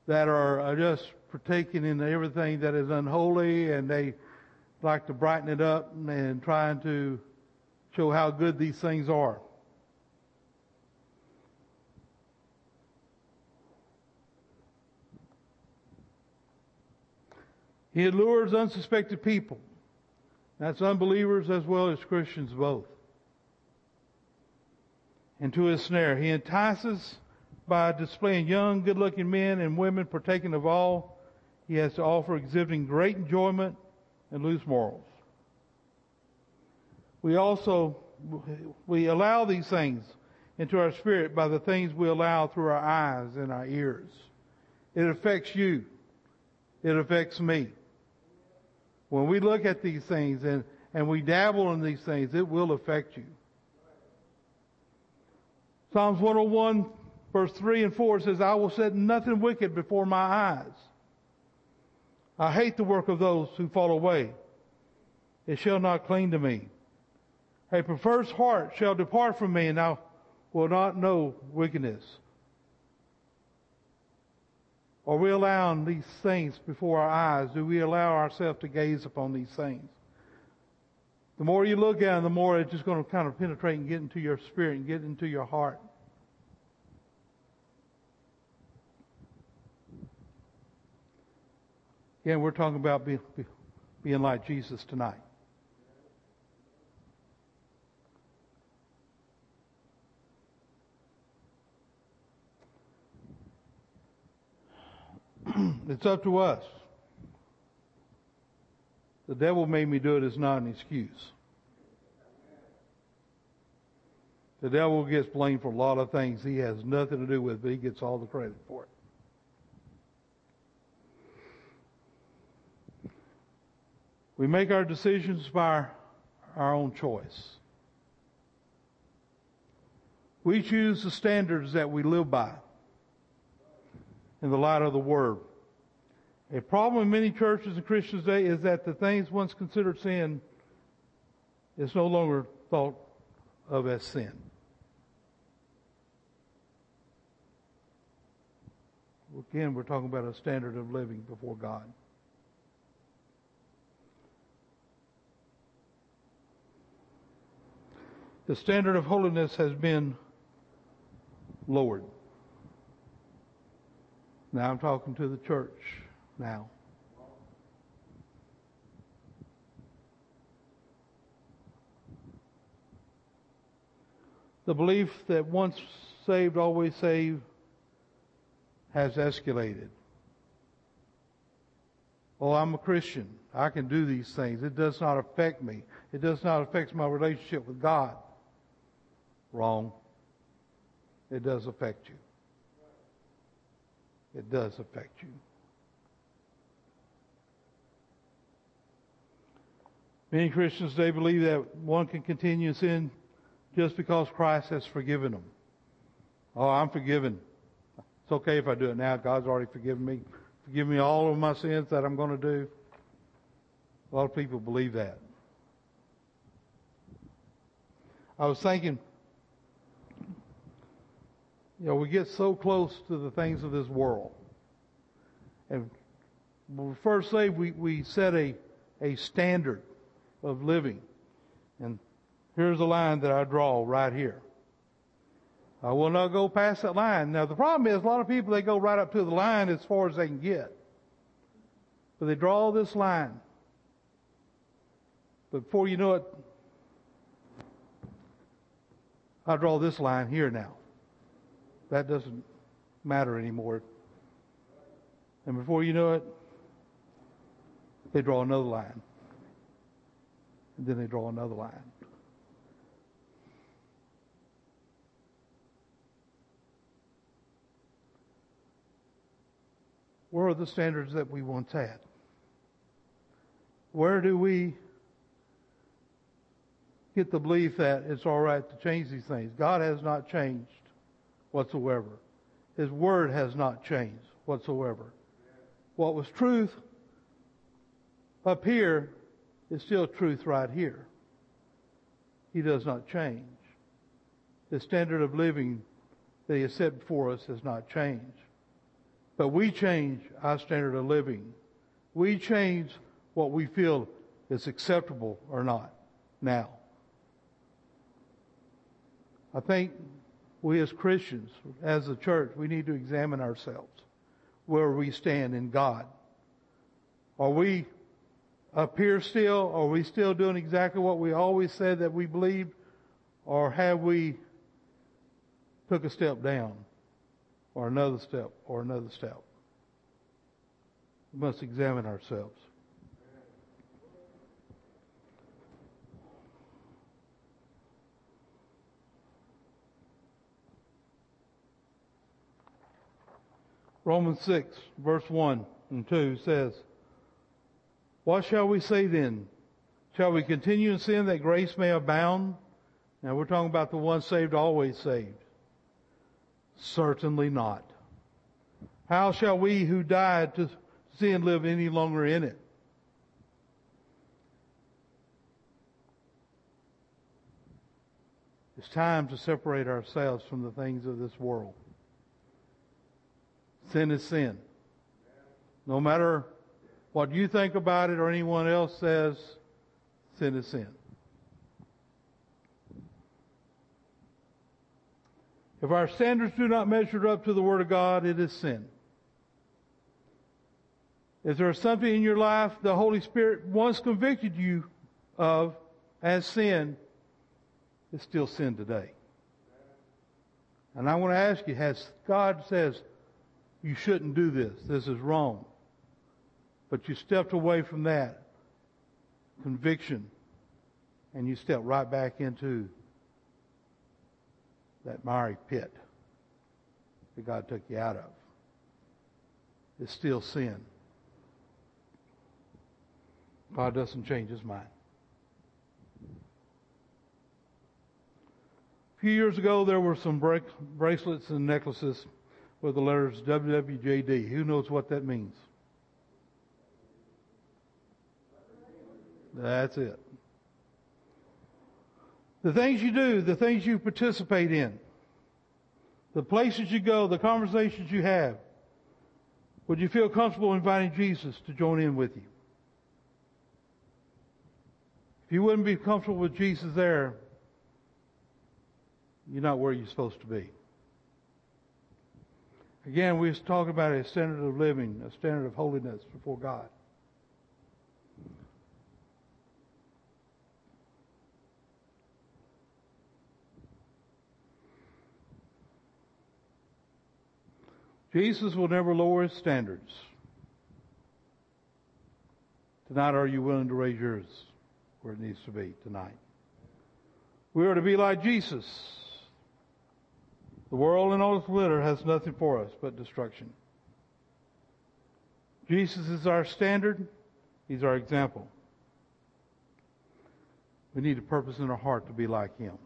that 0.08 0.28
are 0.28 0.76
just 0.76 1.12
partaking 1.30 1.86
in 1.86 2.02
everything 2.02 2.60
that 2.62 2.74
is 2.74 2.90
unholy 2.90 3.72
and 3.72 3.90
they 3.90 4.14
like 4.82 5.06
to 5.08 5.14
brighten 5.14 5.50
it 5.50 5.62
up 5.62 5.94
and 5.94 6.42
trying 6.42 6.80
to 6.82 7.20
show 7.96 8.12
how 8.12 8.32
good 8.32 8.58
these 8.58 8.78
things 8.78 9.10
are. 9.10 9.40
He 17.94 18.06
allures 18.06 18.54
unsuspected 18.54 19.24
people. 19.24 19.60
That's 20.60 20.82
unbelievers 20.82 21.50
as 21.50 21.64
well 21.64 21.90
as 21.90 22.00
Christians 22.00 22.52
both. 22.52 22.86
Into 25.40 25.64
his 25.64 25.82
snare. 25.84 26.18
He 26.18 26.30
entices 26.30 27.16
by 27.68 27.92
displaying 27.94 28.48
young, 28.48 28.84
good 28.84 28.98
looking 28.98 29.30
men 29.30 29.62
and 29.62 29.78
women 29.78 30.06
partaking 30.06 30.54
of 30.54 30.66
all 30.66 31.18
he 31.68 31.76
has 31.76 31.94
to 31.94 32.04
offer, 32.04 32.36
exhibiting 32.36 32.88
great 32.88 33.16
enjoyment 33.16 33.76
and 34.32 34.44
loose 34.44 34.62
morals. 34.66 35.06
We 37.22 37.36
also, 37.36 37.98
we 38.88 39.06
allow 39.06 39.46
these 39.46 39.68
things 39.68 40.04
into 40.58 40.80
our 40.80 40.92
spirit 40.94 41.36
by 41.36 41.48
the 41.48 41.60
things 41.60 41.94
we 41.94 42.10
allow 42.10 42.48
through 42.48 42.68
our 42.68 42.78
eyes 42.78 43.36
and 43.36 43.52
our 43.52 43.68
ears. 43.68 44.10
It 44.96 45.06
affects 45.06 45.56
you. 45.56 45.86
It 46.84 46.96
affects 46.96 47.40
me. 47.40 47.68
When 49.10 49.28
we 49.28 49.40
look 49.40 49.66
at 49.66 49.82
these 49.82 50.04
things 50.04 50.44
and, 50.44 50.64
and 50.94 51.08
we 51.08 51.22
dabble 51.22 51.74
in 51.74 51.84
these 51.84 52.02
things, 52.02 52.34
it 52.34 52.48
will 52.48 52.72
affect 52.72 53.18
you. 53.18 53.26
Psalms 55.92 56.20
101 56.22 56.86
verse 57.34 57.52
3 57.54 57.84
and 57.84 57.96
4 57.96 58.22
says, 58.22 58.42
I 58.42 58.54
will 58.54 58.70
set 58.70 58.96
nothing 58.96 59.40
wicked 59.40 59.76
before 59.76 60.06
my 60.06 60.18
eyes. 60.18 60.66
I 62.38 62.52
hate 62.52 62.78
the 62.78 62.84
work 62.84 63.10
of 63.10 63.20
those 63.20 63.50
who 63.58 63.68
fall 63.70 63.92
away. 63.92 64.32
It 65.46 65.60
shall 65.60 65.80
not 65.80 66.06
cling 66.06 66.32
to 66.32 66.40
me. 66.40 66.70
A 67.72 67.84
perverse 67.84 68.32
heart 68.32 68.74
shall 68.78 68.96
depart 68.96 69.38
from 69.38 69.54
me, 69.54 69.68
and 69.68 69.80
I 69.80 69.98
will 70.54 70.70
not 70.70 70.98
know 70.98 71.36
wickedness. 71.52 72.04
Are 75.10 75.18
we 75.18 75.32
allowing 75.32 75.86
these 75.86 76.06
things 76.22 76.60
before 76.68 77.00
our 77.00 77.10
eyes? 77.10 77.50
Do 77.56 77.66
we 77.66 77.80
allow 77.80 78.14
ourselves 78.14 78.60
to 78.60 78.68
gaze 78.68 79.06
upon 79.06 79.34
these 79.34 79.50
things? 79.56 79.90
The 81.40 81.44
more 81.44 81.66
you 81.66 81.78
look 81.78 82.04
at 82.04 82.14
them, 82.14 82.24
the 82.24 82.30
more 82.30 82.60
it's 82.60 82.72
just 82.72 82.86
going 82.86 83.04
to 83.04 83.10
kind 83.10 83.28
of 83.28 83.36
penetrate 83.40 83.80
and 83.80 83.90
get 83.90 84.02
into 84.02 84.20
your 84.20 84.38
spirit 84.38 84.76
and 84.76 84.86
get 84.86 85.02
into 85.02 85.26
your 85.26 85.46
heart. 85.46 85.80
Again, 92.24 92.42
we're 92.42 92.52
talking 92.52 92.76
about 92.76 93.04
being, 93.04 93.20
being 94.04 94.22
like 94.22 94.46
Jesus 94.46 94.86
tonight. 94.88 95.18
It's 105.90 106.06
up 106.06 106.24
to 106.24 106.38
us. 106.38 106.64
The 109.28 109.36
devil 109.36 109.66
made 109.66 109.88
me 109.88 110.00
do 110.00 110.18
it 110.18 110.24
is 110.24 110.38
not 110.38 110.62
an 110.62 110.70
excuse. 110.70 111.32
The 114.62 114.70
devil 114.70 115.04
gets 115.06 115.28
blamed 115.28 115.62
for 115.62 115.70
a 115.72 115.76
lot 115.76 115.98
of 115.98 116.12
things 116.12 116.44
he 116.44 116.58
has 116.58 116.84
nothing 116.84 117.20
to 117.20 117.28
do 117.28 117.42
with, 117.42 117.62
but 117.62 117.72
he 117.72 117.78
gets 117.78 118.02
all 118.02 118.18
the 118.18 118.26
credit 118.26 118.56
for 118.68 118.84
it. 118.84 118.90
We 124.38 124.48
make 124.48 124.72
our 124.72 124.86
decisions 124.86 125.48
by 125.50 125.86
our 126.56 126.74
own 126.74 126.94
choice. 126.94 127.50
We 130.44 130.62
choose 130.62 131.04
the 131.04 131.12
standards 131.12 131.74
that 131.74 131.90
we 131.90 132.04
live 132.04 132.32
by 132.32 132.54
in 134.42 134.50
the 134.50 134.58
light 134.58 134.82
of 134.82 134.94
the 134.94 135.00
Word. 135.00 135.38
A 136.54 136.62
problem 136.62 137.04
in 137.04 137.10
many 137.10 137.32
churches 137.32 137.78
and 137.78 137.86
Christians 137.86 138.26
today 138.26 138.46
is 138.46 138.62
that 138.62 138.84
the 138.84 138.94
things 138.94 139.30
once 139.30 139.54
considered 139.54 140.00
sin 140.00 140.42
is 141.78 141.94
no 141.94 142.08
longer 142.08 142.46
thought 142.70 142.96
of 143.70 143.88
as 143.88 144.04
sin. 144.04 144.32
Again, 149.52 149.74
we're 149.74 149.84
talking 149.84 150.08
about 150.08 150.26
a 150.26 150.34
standard 150.34 150.76
of 150.76 150.92
living 150.92 151.22
before 151.30 151.56
God. 151.56 151.84
the 158.50 158.56
standard 158.56 158.96
of 158.96 159.06
holiness 159.06 159.56
has 159.58 159.74
been 159.74 160.16
lowered. 161.68 162.04
Now 164.52 164.72
I'm 164.72 164.80
talking 164.80 165.14
to 165.14 165.28
the 165.28 165.38
church 165.38 166.02
now. 166.40 166.70
The 174.66 174.74
belief 174.74 175.10
that 175.28 175.46
once 175.46 175.80
saved, 176.26 176.56
always 176.56 176.96
saved 176.96 177.42
has 178.94 179.16
escalated. 179.16 179.90
Oh, 182.40 182.54
I'm 182.54 182.74
a 182.74 182.78
Christian. 182.78 183.28
I 183.54 183.70
can 183.70 183.88
do 183.88 184.06
these 184.06 184.32
things. 184.34 184.64
It 184.64 184.76
does 184.76 185.02
not 185.02 185.18
affect 185.18 185.62
me. 185.62 185.84
It 186.14 186.22
does 186.22 186.44
not 186.44 186.62
affect 186.62 186.94
my 186.94 187.08
relationship 187.08 187.68
with 187.68 187.82
God. 187.82 188.16
Wrong. 189.52 189.92
It 191.32 191.44
does 191.44 191.68
affect 191.68 192.08
you. 192.08 192.16
It 194.36 194.50
does 194.52 194.78
affect 194.80 195.22
you. 195.22 195.30
Many 200.32 200.50
Christians 200.50 200.94
today 200.94 201.12
believe 201.12 201.42
that 201.42 201.76
one 201.78 202.06
can 202.06 202.22
continue 202.22 202.70
in 202.70 202.76
sin 202.76 203.12
just 203.76 203.98
because 203.98 204.28
Christ 204.36 204.70
has 204.70 204.86
forgiven 204.86 205.32
them. 205.32 205.44
Oh, 206.56 206.68
I'm 206.68 206.90
forgiven. 206.90 207.40
It's 207.98 208.32
okay 208.32 208.60
if 208.60 208.68
I 208.68 208.76
do 208.76 208.92
it 208.92 208.98
now. 208.98 209.18
God's 209.18 209.48
already 209.48 209.72
forgiven 209.72 210.06
me. 210.06 210.20
Forgive 210.66 210.88
me 210.88 211.00
all 211.00 211.32
of 211.32 211.38
my 211.38 211.54
sins 211.56 211.88
that 211.90 212.06
I'm 212.06 212.16
going 212.16 212.30
to 212.30 212.38
do. 212.38 212.68
A 214.12 214.16
lot 214.16 214.26
of 214.26 214.36
people 214.36 214.60
believe 214.60 214.94
that. 214.94 215.18
I 218.38 218.46
was 218.46 218.62
thinking 218.62 219.00
you 221.80 221.88
know, 221.88 221.96
we 221.96 222.10
get 222.10 222.28
so 222.28 222.56
close 222.56 222.94
to 223.08 223.18
the 223.18 223.32
things 223.32 223.64
of 223.64 223.72
this 223.72 223.88
world. 223.88 224.32
And 225.70 225.90
when 226.68 226.90
we 226.90 226.96
first 227.04 227.32
say 227.32 227.50
we, 227.50 227.72
we 227.72 228.04
set 228.04 228.34
a, 228.36 228.54
a 229.02 229.16
standard 229.16 229.82
of 230.44 230.64
living. 230.64 231.02
And 231.80 232.00
here's 232.56 232.78
the 232.78 232.86
line 232.86 233.20
that 233.22 233.32
I 233.32 233.44
draw 233.44 233.84
right 233.86 234.14
here. 234.14 234.42
I 235.82 235.94
will 235.94 236.10
not 236.10 236.30
go 236.30 236.50
past 236.50 236.82
that 236.82 236.96
line. 236.96 237.32
Now 237.32 237.46
the 237.46 237.56
problem 237.56 237.88
is 237.88 238.04
a 238.04 238.08
lot 238.08 238.20
of 238.20 238.28
people 238.28 238.54
they 238.54 238.62
go 238.62 238.78
right 238.78 239.00
up 239.00 239.12
to 239.14 239.24
the 239.24 239.32
line 239.32 239.70
as 239.70 239.84
far 239.86 240.10
as 240.10 240.16
they 240.18 240.28
can 240.28 240.40
get. 240.40 240.72
But 242.20 242.26
they 242.26 242.36
draw 242.36 242.72
this 242.72 242.96
line. 242.96 243.40
But 245.52 245.64
before 245.64 245.88
you 245.88 245.98
know 245.98 246.16
it, 246.16 246.24
I 249.48 249.56
draw 249.56 249.80
this 249.80 250.00
line 250.00 250.28
here 250.28 250.52
now 250.52 250.74
that 251.90 252.08
doesn't 252.08 252.44
matter 253.04 253.38
anymore. 253.38 253.82
And 255.46 255.58
before 255.58 255.84
you 255.84 255.94
know 255.94 256.14
it, 256.14 256.24
they 258.14 258.22
draw 258.22 258.42
another 258.42 258.64
line. 258.64 259.02
Then 260.80 260.98
they 260.98 261.08
draw 261.08 261.28
another 261.30 261.56
line. 261.56 261.74
Where 270.32 270.48
are 270.48 270.54
the 270.54 270.68
standards 270.68 271.12
that 271.14 271.30
we 271.30 271.42
once 271.42 271.72
had? 271.72 272.00
Where 273.92 274.22
do 274.22 274.38
we 274.38 274.76
get 277.16 277.32
the 277.32 277.40
belief 277.40 277.76
that 277.78 278.04
it's 278.08 278.26
all 278.26 278.40
right 278.40 278.64
to 278.70 278.76
change 278.84 279.10
these 279.10 279.26
things? 279.26 279.52
God 279.58 279.82
has 279.82 280.02
not 280.02 280.30
changed 280.30 280.70
whatsoever. 281.52 282.20
His 282.78 282.90
word 282.90 283.32
has 283.32 283.56
not 283.56 283.84
changed 283.84 284.30
whatsoever. 284.46 285.12
What 285.96 286.16
was 286.16 286.28
truth 286.30 286.74
up 288.46 288.64
here 288.64 289.10
is 289.70 289.82
still 289.82 290.08
truth 290.08 290.46
right 290.46 290.70
here. 290.70 291.06
He 292.54 292.62
does 292.62 292.86
not 292.86 293.08
change. 293.08 293.44
The 294.72 294.80
standard 294.80 295.22
of 295.22 295.36
living 295.36 295.82
that 296.48 296.56
He 296.56 296.62
has 296.64 296.74
set 296.74 297.00
before 297.00 297.32
us 297.32 297.46
has 297.48 297.64
not 297.64 297.90
changed. 297.90 298.24
But 299.38 299.50
we 299.50 299.72
change 299.72 300.22
our 300.44 300.60
standard 300.60 300.96
of 300.96 301.06
living. 301.06 301.54
We 302.14 302.38
change 302.38 302.92
what 303.36 303.52
we 303.52 303.68
feel 303.68 304.08
is 304.50 304.68
acceptable 304.68 305.40
or 305.50 305.64
not 305.64 305.94
now. 306.42 306.70
I 309.54 309.60
think 309.60 309.92
we 310.62 310.82
as 310.82 310.92
Christians, 310.92 311.50
as 311.82 312.08
a 312.10 312.16
church, 312.16 312.52
we 312.56 312.68
need 312.68 312.86
to 312.88 312.94
examine 312.94 313.40
ourselves 313.40 313.88
where 314.66 314.92
we 314.92 315.12
stand 315.12 315.56
in 315.56 315.70
God. 315.70 316.06
Are 317.40 317.50
we 317.50 317.86
up 318.76 318.98
here 318.98 319.22
still? 319.22 319.72
Are 319.74 319.88
we 319.88 320.04
still 320.04 320.34
doing 320.34 320.56
exactly 320.56 321.02
what 321.02 321.20
we 321.20 321.34
always 321.34 321.72
said 321.74 322.00
that 322.00 322.14
we 322.14 322.26
believed? 322.26 322.72
Or 323.46 323.72
have 323.72 324.00
we 324.00 324.36
took 325.90 326.04
a 326.04 326.10
step 326.10 326.44
down? 326.44 326.74
Or 327.74 327.88
another 327.88 328.20
step? 328.20 328.52
Or 328.66 328.82
another 328.82 329.10
step? 329.10 329.42
We 331.34 331.40
must 331.40 331.64
examine 331.64 332.06
ourselves. 332.06 332.60
Romans 344.06 344.40
6, 344.42 344.76
verse 344.98 345.30
1 345.30 345.66
and 345.92 346.08
2 346.08 346.38
says, 346.44 346.74
What 348.30 348.46
shall 348.46 348.68
we 348.68 348.80
say 348.80 349.08
then? 349.08 349.48
Shall 350.16 350.32
we 350.32 350.44
continue 350.44 350.92
in 350.92 351.00
sin 351.00 351.26
that 351.26 351.42
grace 351.42 351.76
may 351.80 351.90
abound? 351.90 352.54
Now 353.24 353.34
we're 353.34 353.46
talking 353.46 353.72
about 353.72 353.90
the 353.90 353.98
one 353.98 354.22
saved, 354.22 354.54
always 354.54 355.00
saved. 355.00 355.44
Certainly 356.78 357.50
not. 357.50 357.84
How 359.10 359.32
shall 359.32 359.58
we 359.58 359.84
who 359.84 360.04
died 360.04 360.54
to 360.58 360.70
sin 361.18 361.44
live 361.44 361.66
any 361.66 361.90
longer 361.90 362.24
in 362.24 362.44
it? 362.44 362.60
It's 368.78 368.90
time 368.90 369.28
to 369.30 369.38
separate 369.38 369.88
ourselves 369.88 370.46
from 370.48 370.62
the 370.62 370.72
things 370.72 371.08
of 371.08 371.18
this 371.18 371.40
world. 371.40 371.74
Sin 373.92 374.12
is 374.12 374.24
sin. 374.24 374.60
No 375.88 376.00
matter 376.00 376.46
what 377.12 377.34
you 377.34 377.48
think 377.48 377.76
about 377.76 378.10
it 378.10 378.20
or 378.20 378.30
anyone 378.30 378.68
else 378.68 378.98
says, 379.00 379.36
sin 380.38 380.56
is 380.56 380.68
sin. 380.68 380.88
If 385.82 385.92
our 385.92 386.08
standards 386.08 386.54
do 386.58 386.68
not 386.68 386.88
measure 386.88 387.28
up 387.28 387.46
to 387.46 387.54
the 387.54 387.62
Word 387.62 387.82
of 387.82 387.90
God, 387.90 388.26
it 388.26 388.40
is 388.40 388.52
sin. 388.52 388.86
If 391.44 391.58
there 391.58 391.70
is 391.70 391.80
something 391.80 392.14
in 392.14 392.22
your 392.22 392.38
life 392.38 392.74
the 392.82 392.96
Holy 392.96 393.22
Spirit 393.22 393.66
once 393.66 394.00
convicted 394.00 394.58
you 394.58 394.84
of 395.38 395.76
as 396.22 396.46
sin, 396.46 396.98
it's 398.12 398.24
still 398.24 398.46
sin 398.46 398.76
today. 398.76 399.12
And 400.96 401.10
I 401.10 401.16
want 401.16 401.34
to 401.34 401.38
ask 401.38 401.66
you, 401.66 401.76
has 401.76 402.12
God 402.28 402.66
says, 402.68 403.02
you 403.82 403.96
shouldn't 403.96 404.36
do 404.36 404.52
this. 404.52 404.74
This 404.86 405.08
is 405.08 405.18
wrong. 405.18 405.64
But 406.90 407.08
you 407.08 407.16
stepped 407.16 407.54
away 407.54 407.82
from 407.82 408.04
that 408.04 408.44
conviction 409.62 410.30
and 411.34 411.48
you 411.48 411.56
stepped 411.56 411.84
right 411.84 412.10
back 412.10 412.40
into 412.40 412.90
that 415.06 415.24
miry 415.24 415.58
pit 415.70 415.94
that 417.36 417.46
God 417.46 417.68
took 417.68 417.82
you 417.90 417.98
out 417.98 418.16
of. 418.16 418.32
It's 420.00 420.14
still 420.14 420.42
sin. 420.42 420.78
God 423.76 423.94
doesn't 423.94 424.26
change 424.26 424.50
his 424.50 424.64
mind. 424.64 424.88
A 429.18 429.20
few 429.20 429.32
years 429.32 429.58
ago, 429.58 429.86
there 429.86 430.00
were 430.00 430.16
some 430.16 430.40
bracelets 430.98 431.50
and 431.50 431.68
necklaces 431.68 432.26
with 432.82 432.96
the 432.96 433.02
letters 433.02 433.42
WWJD. 433.42 434.50
Who 434.50 434.64
knows 434.64 434.90
what 434.90 435.10
that 435.10 435.26
means? 435.26 435.56
That's 439.54 439.98
it. 439.98 440.20
The 442.64 442.74
things 442.74 443.02
you 443.02 443.12
do, 443.12 443.42
the 443.42 443.56
things 443.56 443.86
you 443.86 444.00
participate 444.00 444.72
in, 444.72 445.00
the 446.36 446.44
places 446.44 446.92
you 446.92 447.00
go, 447.00 447.28
the 447.28 447.40
conversations 447.40 448.12
you 448.12 448.22
have, 448.22 448.58
would 449.88 450.00
you 450.00 450.10
feel 450.10 450.30
comfortable 450.30 450.74
inviting 450.74 451.14
Jesus 451.16 451.56
to 451.66 451.74
join 451.74 452.00
in 452.00 452.16
with 452.16 452.36
you? 452.36 452.44
If 455.48 455.54
you 455.54 455.64
wouldn't 455.64 455.86
be 455.86 455.96
comfortable 455.96 456.38
with 456.38 456.56
Jesus 456.56 456.94
there, 456.96 457.34
you're 459.52 459.64
not 459.64 459.80
where 459.80 459.92
you're 459.92 460.06
supposed 460.08 460.40
to 460.42 460.46
be. 460.46 460.70
Again, 463.08 463.40
we 463.40 463.50
was 463.50 463.60
talking 463.60 463.90
about 463.90 464.12
a 464.12 464.24
standard 464.24 464.64
of 464.64 464.78
living, 464.78 465.24
a 465.26 465.32
standard 465.32 465.66
of 465.66 465.74
holiness 465.74 466.22
before 466.32 466.60
God. 466.60 466.88
Jesus 478.34 478.76
will 478.76 478.88
never 478.88 479.16
lower 479.16 479.44
his 479.44 479.54
standards. 479.54 480.12
Tonight, 483.08 483.34
are 483.34 483.48
you 483.48 483.62
willing 483.62 483.88
to 483.88 483.96
raise 483.96 484.20
yours 484.20 484.46
where 485.22 485.34
it 485.34 485.40
needs 485.40 485.60
to 485.66 485.72
be 485.72 485.94
tonight? 486.04 486.38
We 487.74 487.88
are 487.88 487.96
to 487.96 488.02
be 488.02 488.16
like 488.16 488.44
Jesus. 488.44 488.86
The 490.90 490.96
world 490.96 491.34
and 491.34 491.42
all 491.42 491.58
its 491.58 491.68
glitter 491.68 492.02
has 492.02 492.24
nothing 492.26 492.54
for 492.58 492.84
us 492.84 492.92
but 493.02 493.16
destruction. 493.16 493.72
Jesus 495.90 496.28
is 496.28 496.46
our 496.46 496.66
standard. 496.66 497.28
He's 497.88 498.04
our 498.04 498.16
example. 498.16 498.68
We 501.16 501.24
need 501.24 501.40
a 501.40 501.42
purpose 501.42 501.80
in 501.80 501.90
our 501.90 501.98
heart 501.98 502.28
to 502.28 502.34
be 502.34 502.46
like 502.46 502.78
Him. 502.78 502.98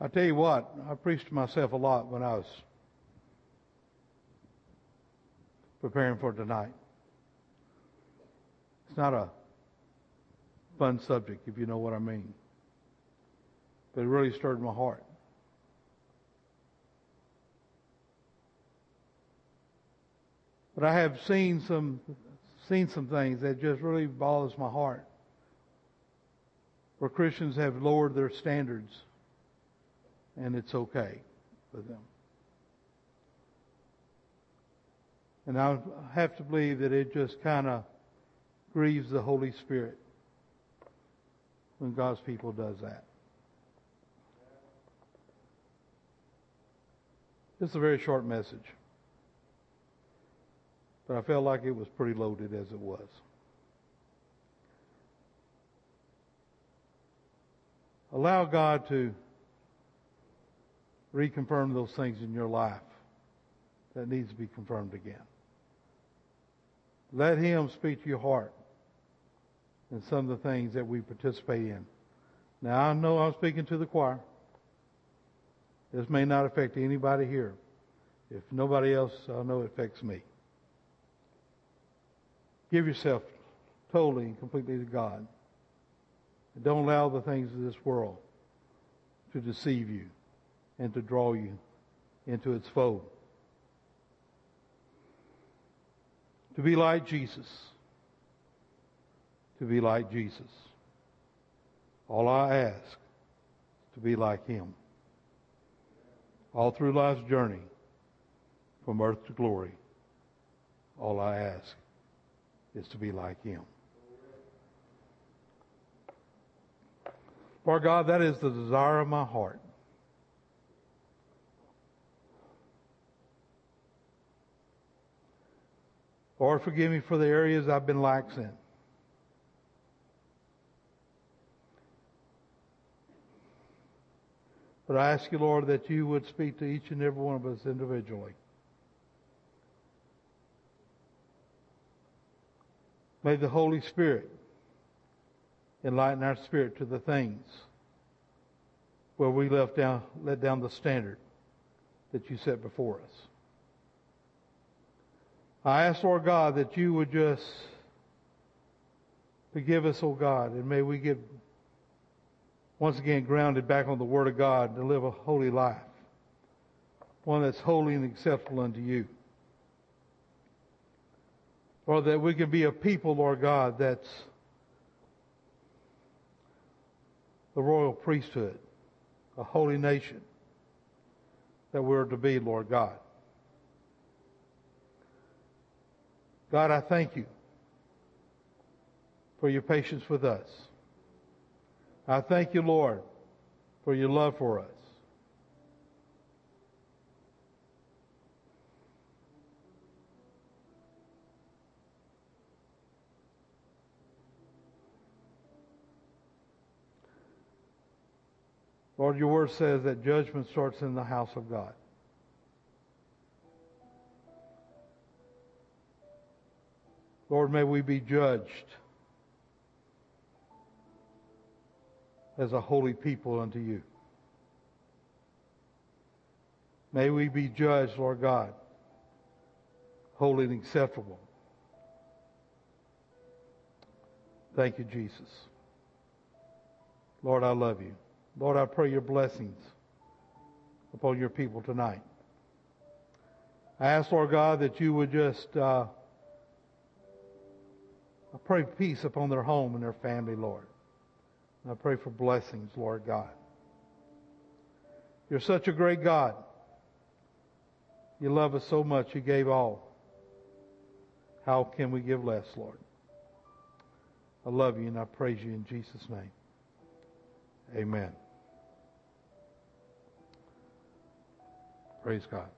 I 0.00 0.08
tell 0.08 0.24
you 0.24 0.34
what, 0.34 0.74
I 0.90 0.94
preached 0.94 1.28
to 1.28 1.34
myself 1.34 1.72
a 1.72 1.76
lot 1.76 2.06
when 2.06 2.22
I 2.22 2.34
was 2.34 2.46
preparing 5.80 6.18
for 6.18 6.32
tonight. 6.32 6.72
It's 8.88 8.96
not 8.96 9.14
a 9.14 9.28
fun 10.78 11.00
subject, 11.00 11.48
if 11.48 11.56
you 11.56 11.66
know 11.66 11.78
what 11.78 11.92
I 11.92 11.98
mean 11.98 12.34
but 13.96 14.02
it 14.02 14.08
really 14.08 14.30
stirred 14.30 14.60
my 14.60 14.72
heart. 14.72 15.02
But 20.74 20.84
I 20.84 20.92
have 20.92 21.18
seen 21.22 21.62
some 21.62 21.98
seen 22.68 22.88
some 22.88 23.06
things 23.06 23.40
that 23.40 23.60
just 23.60 23.80
really 23.80 24.06
bothers 24.06 24.56
my 24.58 24.68
heart. 24.68 25.08
Where 26.98 27.08
Christians 27.08 27.56
have 27.56 27.80
lowered 27.80 28.14
their 28.14 28.30
standards 28.30 28.92
and 30.36 30.54
it's 30.54 30.74
okay 30.74 31.20
for 31.70 31.78
them. 31.78 31.98
And 35.46 35.60
I 35.60 35.78
have 36.14 36.36
to 36.36 36.42
believe 36.42 36.80
that 36.80 36.92
it 36.92 37.14
just 37.14 37.40
kind 37.42 37.68
of 37.68 37.84
grieves 38.72 39.10
the 39.10 39.22
Holy 39.22 39.52
Spirit 39.52 39.96
when 41.78 41.94
God's 41.94 42.20
people 42.20 42.52
does 42.52 42.76
that. 42.82 43.04
It's 47.60 47.74
a 47.74 47.80
very 47.80 47.98
short 47.98 48.24
message. 48.26 48.64
But 51.06 51.16
I 51.16 51.22
felt 51.22 51.44
like 51.44 51.62
it 51.64 51.70
was 51.70 51.86
pretty 51.96 52.18
loaded 52.18 52.52
as 52.52 52.70
it 52.72 52.78
was. 52.78 53.06
Allow 58.12 58.44
God 58.46 58.88
to 58.88 59.14
reconfirm 61.16 61.72
those 61.72 61.90
things 61.92 62.18
in 62.22 62.32
your 62.32 62.46
life 62.46 62.80
that 63.94 64.08
needs 64.08 64.28
to 64.28 64.34
be 64.34 64.46
confirmed 64.54 64.92
again. 64.92 65.22
Let 67.12 67.38
Him 67.38 67.70
speak 67.70 68.02
to 68.02 68.08
your 68.08 68.18
heart 68.18 68.52
and 69.90 70.02
some 70.10 70.30
of 70.30 70.42
the 70.42 70.48
things 70.48 70.74
that 70.74 70.86
we 70.86 71.00
participate 71.00 71.62
in. 71.62 71.86
Now 72.60 72.90
I 72.90 72.92
know 72.92 73.18
I'm 73.18 73.32
speaking 73.32 73.64
to 73.66 73.78
the 73.78 73.86
choir. 73.86 74.20
This 75.92 76.08
may 76.10 76.26
not 76.26 76.44
affect 76.44 76.76
anybody 76.76 77.24
here. 77.26 77.54
If 78.30 78.42
nobody 78.50 78.92
else, 78.92 79.12
I 79.28 79.42
know 79.42 79.62
it 79.62 79.66
affects 79.66 80.02
me. 80.02 80.20
Give 82.70 82.86
yourself 82.86 83.22
totally 83.92 84.24
and 84.24 84.38
completely 84.38 84.78
to 84.78 84.84
God. 84.84 85.26
And 86.54 86.64
don't 86.64 86.84
allow 86.84 87.08
the 87.08 87.20
things 87.22 87.52
of 87.52 87.62
this 87.62 87.76
world 87.84 88.18
to 89.32 89.40
deceive 89.40 89.88
you 89.88 90.06
and 90.78 90.92
to 90.94 91.02
draw 91.02 91.32
you 91.32 91.58
into 92.26 92.52
its 92.52 92.68
fold. 92.74 93.04
To 96.56 96.62
be 96.62 96.74
like 96.76 97.06
Jesus. 97.06 97.46
To 99.58 99.64
be 99.64 99.80
like 99.80 100.10
Jesus. 100.10 100.40
All 102.08 102.28
I 102.28 102.56
ask 102.56 102.82
is 102.82 103.94
to 103.94 104.00
be 104.00 104.16
like 104.16 104.46
Him. 104.46 104.74
All 106.54 106.70
through 106.70 106.92
life's 106.92 107.28
journey, 107.28 107.60
from 108.84 109.02
earth 109.02 109.24
to 109.26 109.32
glory, 109.32 109.72
all 110.98 111.20
I 111.20 111.38
ask 111.38 111.74
is 112.74 112.86
to 112.88 112.96
be 112.96 113.12
like 113.12 113.42
Him. 113.42 113.62
Lord 117.66 117.82
God, 117.82 118.06
that 118.06 118.22
is 118.22 118.38
the 118.38 118.50
desire 118.50 119.00
of 119.00 119.08
my 119.08 119.24
heart. 119.24 119.60
Lord, 126.38 126.62
forgive 126.62 126.92
me 126.92 127.00
for 127.00 127.16
the 127.16 127.26
areas 127.26 127.68
I've 127.68 127.86
been 127.86 128.02
lax 128.02 128.36
in. 128.36 128.50
But 134.86 134.98
I 134.98 135.10
ask 135.12 135.32
you, 135.32 135.38
Lord, 135.38 135.66
that 135.66 135.90
you 135.90 136.06
would 136.06 136.26
speak 136.26 136.58
to 136.58 136.64
each 136.64 136.90
and 136.90 137.02
every 137.02 137.22
one 137.22 137.36
of 137.36 137.46
us 137.46 137.58
individually. 137.66 138.32
May 143.24 143.34
the 143.34 143.48
Holy 143.48 143.80
Spirit 143.80 144.30
enlighten 145.82 146.22
our 146.22 146.36
spirit 146.36 146.76
to 146.78 146.84
the 146.84 147.00
things 147.00 147.44
where 149.16 149.30
we 149.30 149.48
left 149.48 149.76
down, 149.76 150.02
let 150.22 150.40
down 150.40 150.60
the 150.60 150.70
standard 150.70 151.18
that 152.12 152.30
you 152.30 152.36
set 152.36 152.62
before 152.62 152.96
us. 152.96 153.25
I 155.66 155.86
ask, 155.86 156.04
Lord 156.04 156.24
God, 156.24 156.54
that 156.54 156.76
you 156.76 156.94
would 156.94 157.10
just 157.10 157.42
forgive 159.52 159.84
us, 159.84 160.00
O 160.00 160.10
oh 160.10 160.14
God, 160.14 160.52
and 160.52 160.64
may 160.68 160.80
we 160.80 160.98
get 160.98 161.18
once 162.78 163.00
again 163.00 163.24
grounded 163.24 163.66
back 163.66 163.88
on 163.88 163.98
the 163.98 164.04
Word 164.04 164.28
of 164.28 164.38
God 164.38 164.76
to 164.76 164.84
live 164.84 165.02
a 165.02 165.10
holy 165.10 165.50
life, 165.50 165.82
one 167.24 167.42
that's 167.42 167.58
holy 167.58 167.94
and 167.94 168.04
acceptable 168.04 168.60
unto 168.60 168.78
you. 168.78 169.08
Or 171.86 172.00
that 172.00 172.20
we 172.20 172.34
can 172.34 172.48
be 172.48 172.62
a 172.62 172.70
people, 172.70 173.16
Lord 173.16 173.40
God, 173.40 173.76
that's 173.76 174.08
the 177.56 177.62
royal 177.62 177.92
priesthood, 177.92 178.56
a 179.36 179.42
holy 179.42 179.78
nation 179.78 180.20
that 181.72 181.82
we're 181.82 182.04
to 182.04 182.16
be, 182.16 182.38
Lord 182.38 182.70
God. 182.70 182.92
God, 186.56 186.70
I 186.70 186.80
thank 186.80 187.16
you 187.16 187.26
for 189.40 189.50
your 189.50 189.60
patience 189.60 190.08
with 190.08 190.24
us. 190.24 190.48
I 192.08 192.22
thank 192.22 192.54
you, 192.54 192.62
Lord, 192.62 193.02
for 193.84 193.94
your 193.94 194.08
love 194.08 194.38
for 194.38 194.60
us. 194.60 194.66
Lord, 208.96 209.18
your 209.18 209.28
word 209.28 209.50
says 209.50 209.82
that 209.82 210.02
judgment 210.02 210.48
starts 210.48 210.80
in 210.80 210.94
the 210.94 211.04
house 211.04 211.32
of 211.36 211.50
God. 211.50 211.74
Lord, 217.28 217.52
may 217.52 217.64
we 217.64 217.80
be 217.80 218.00
judged 218.00 218.44
as 222.38 222.52
a 222.52 222.60
holy 222.60 222.92
people 222.92 223.40
unto 223.40 223.58
you. 223.58 223.82
May 226.92 227.10
we 227.10 227.28
be 227.28 227.48
judged, 227.48 227.98
Lord 227.98 228.20
God, 228.20 228.52
holy 230.14 230.44
and 230.44 230.52
acceptable. 230.52 231.18
Thank 234.54 234.78
you, 234.78 234.84
Jesus. 234.84 235.28
Lord, 237.22 237.42
I 237.42 237.50
love 237.50 237.82
you. 237.82 237.94
Lord, 238.38 238.56
I 238.56 238.64
pray 238.64 238.90
your 238.90 239.00
blessings 239.00 239.58
upon 240.94 241.18
your 241.18 241.28
people 241.28 241.60
tonight. 241.60 242.02
I 243.78 243.88
ask, 243.88 244.12
Lord 244.12 244.30
God, 244.30 244.60
that 244.60 244.80
you 244.80 244.94
would 244.94 245.12
just 245.12 245.54
uh, 245.56 245.86
I 248.36 248.38
pray 248.46 248.64
peace 248.64 249.02
upon 249.04 249.30
their 249.30 249.42
home 249.42 249.72
and 249.72 249.82
their 249.82 249.94
family, 249.94 250.36
Lord. 250.36 250.66
And 251.64 251.72
I 251.72 251.74
pray 251.74 251.96
for 251.96 252.10
blessings, 252.10 252.70
Lord 252.76 253.04
God. 253.06 253.30
You're 255.30 255.40
such 255.40 255.68
a 255.68 255.72
great 255.72 256.04
God. 256.04 256.34
You 258.20 258.30
love 258.30 258.54
us 258.54 258.62
so 258.68 258.84
much, 258.84 259.14
you 259.14 259.22
gave 259.22 259.48
all. 259.48 259.90
How 261.46 261.64
can 261.64 261.90
we 261.90 262.00
give 262.00 262.26
less, 262.26 262.44
Lord? 262.58 262.78
I 264.44 264.50
love 264.50 264.78
you 264.78 264.86
and 264.88 264.98
I 264.98 265.04
praise 265.04 265.42
you 265.42 265.54
in 265.54 265.64
Jesus' 265.64 266.06
name. 266.10 266.30
Amen. 267.74 268.12
Praise 272.02 272.26
God. 272.30 272.48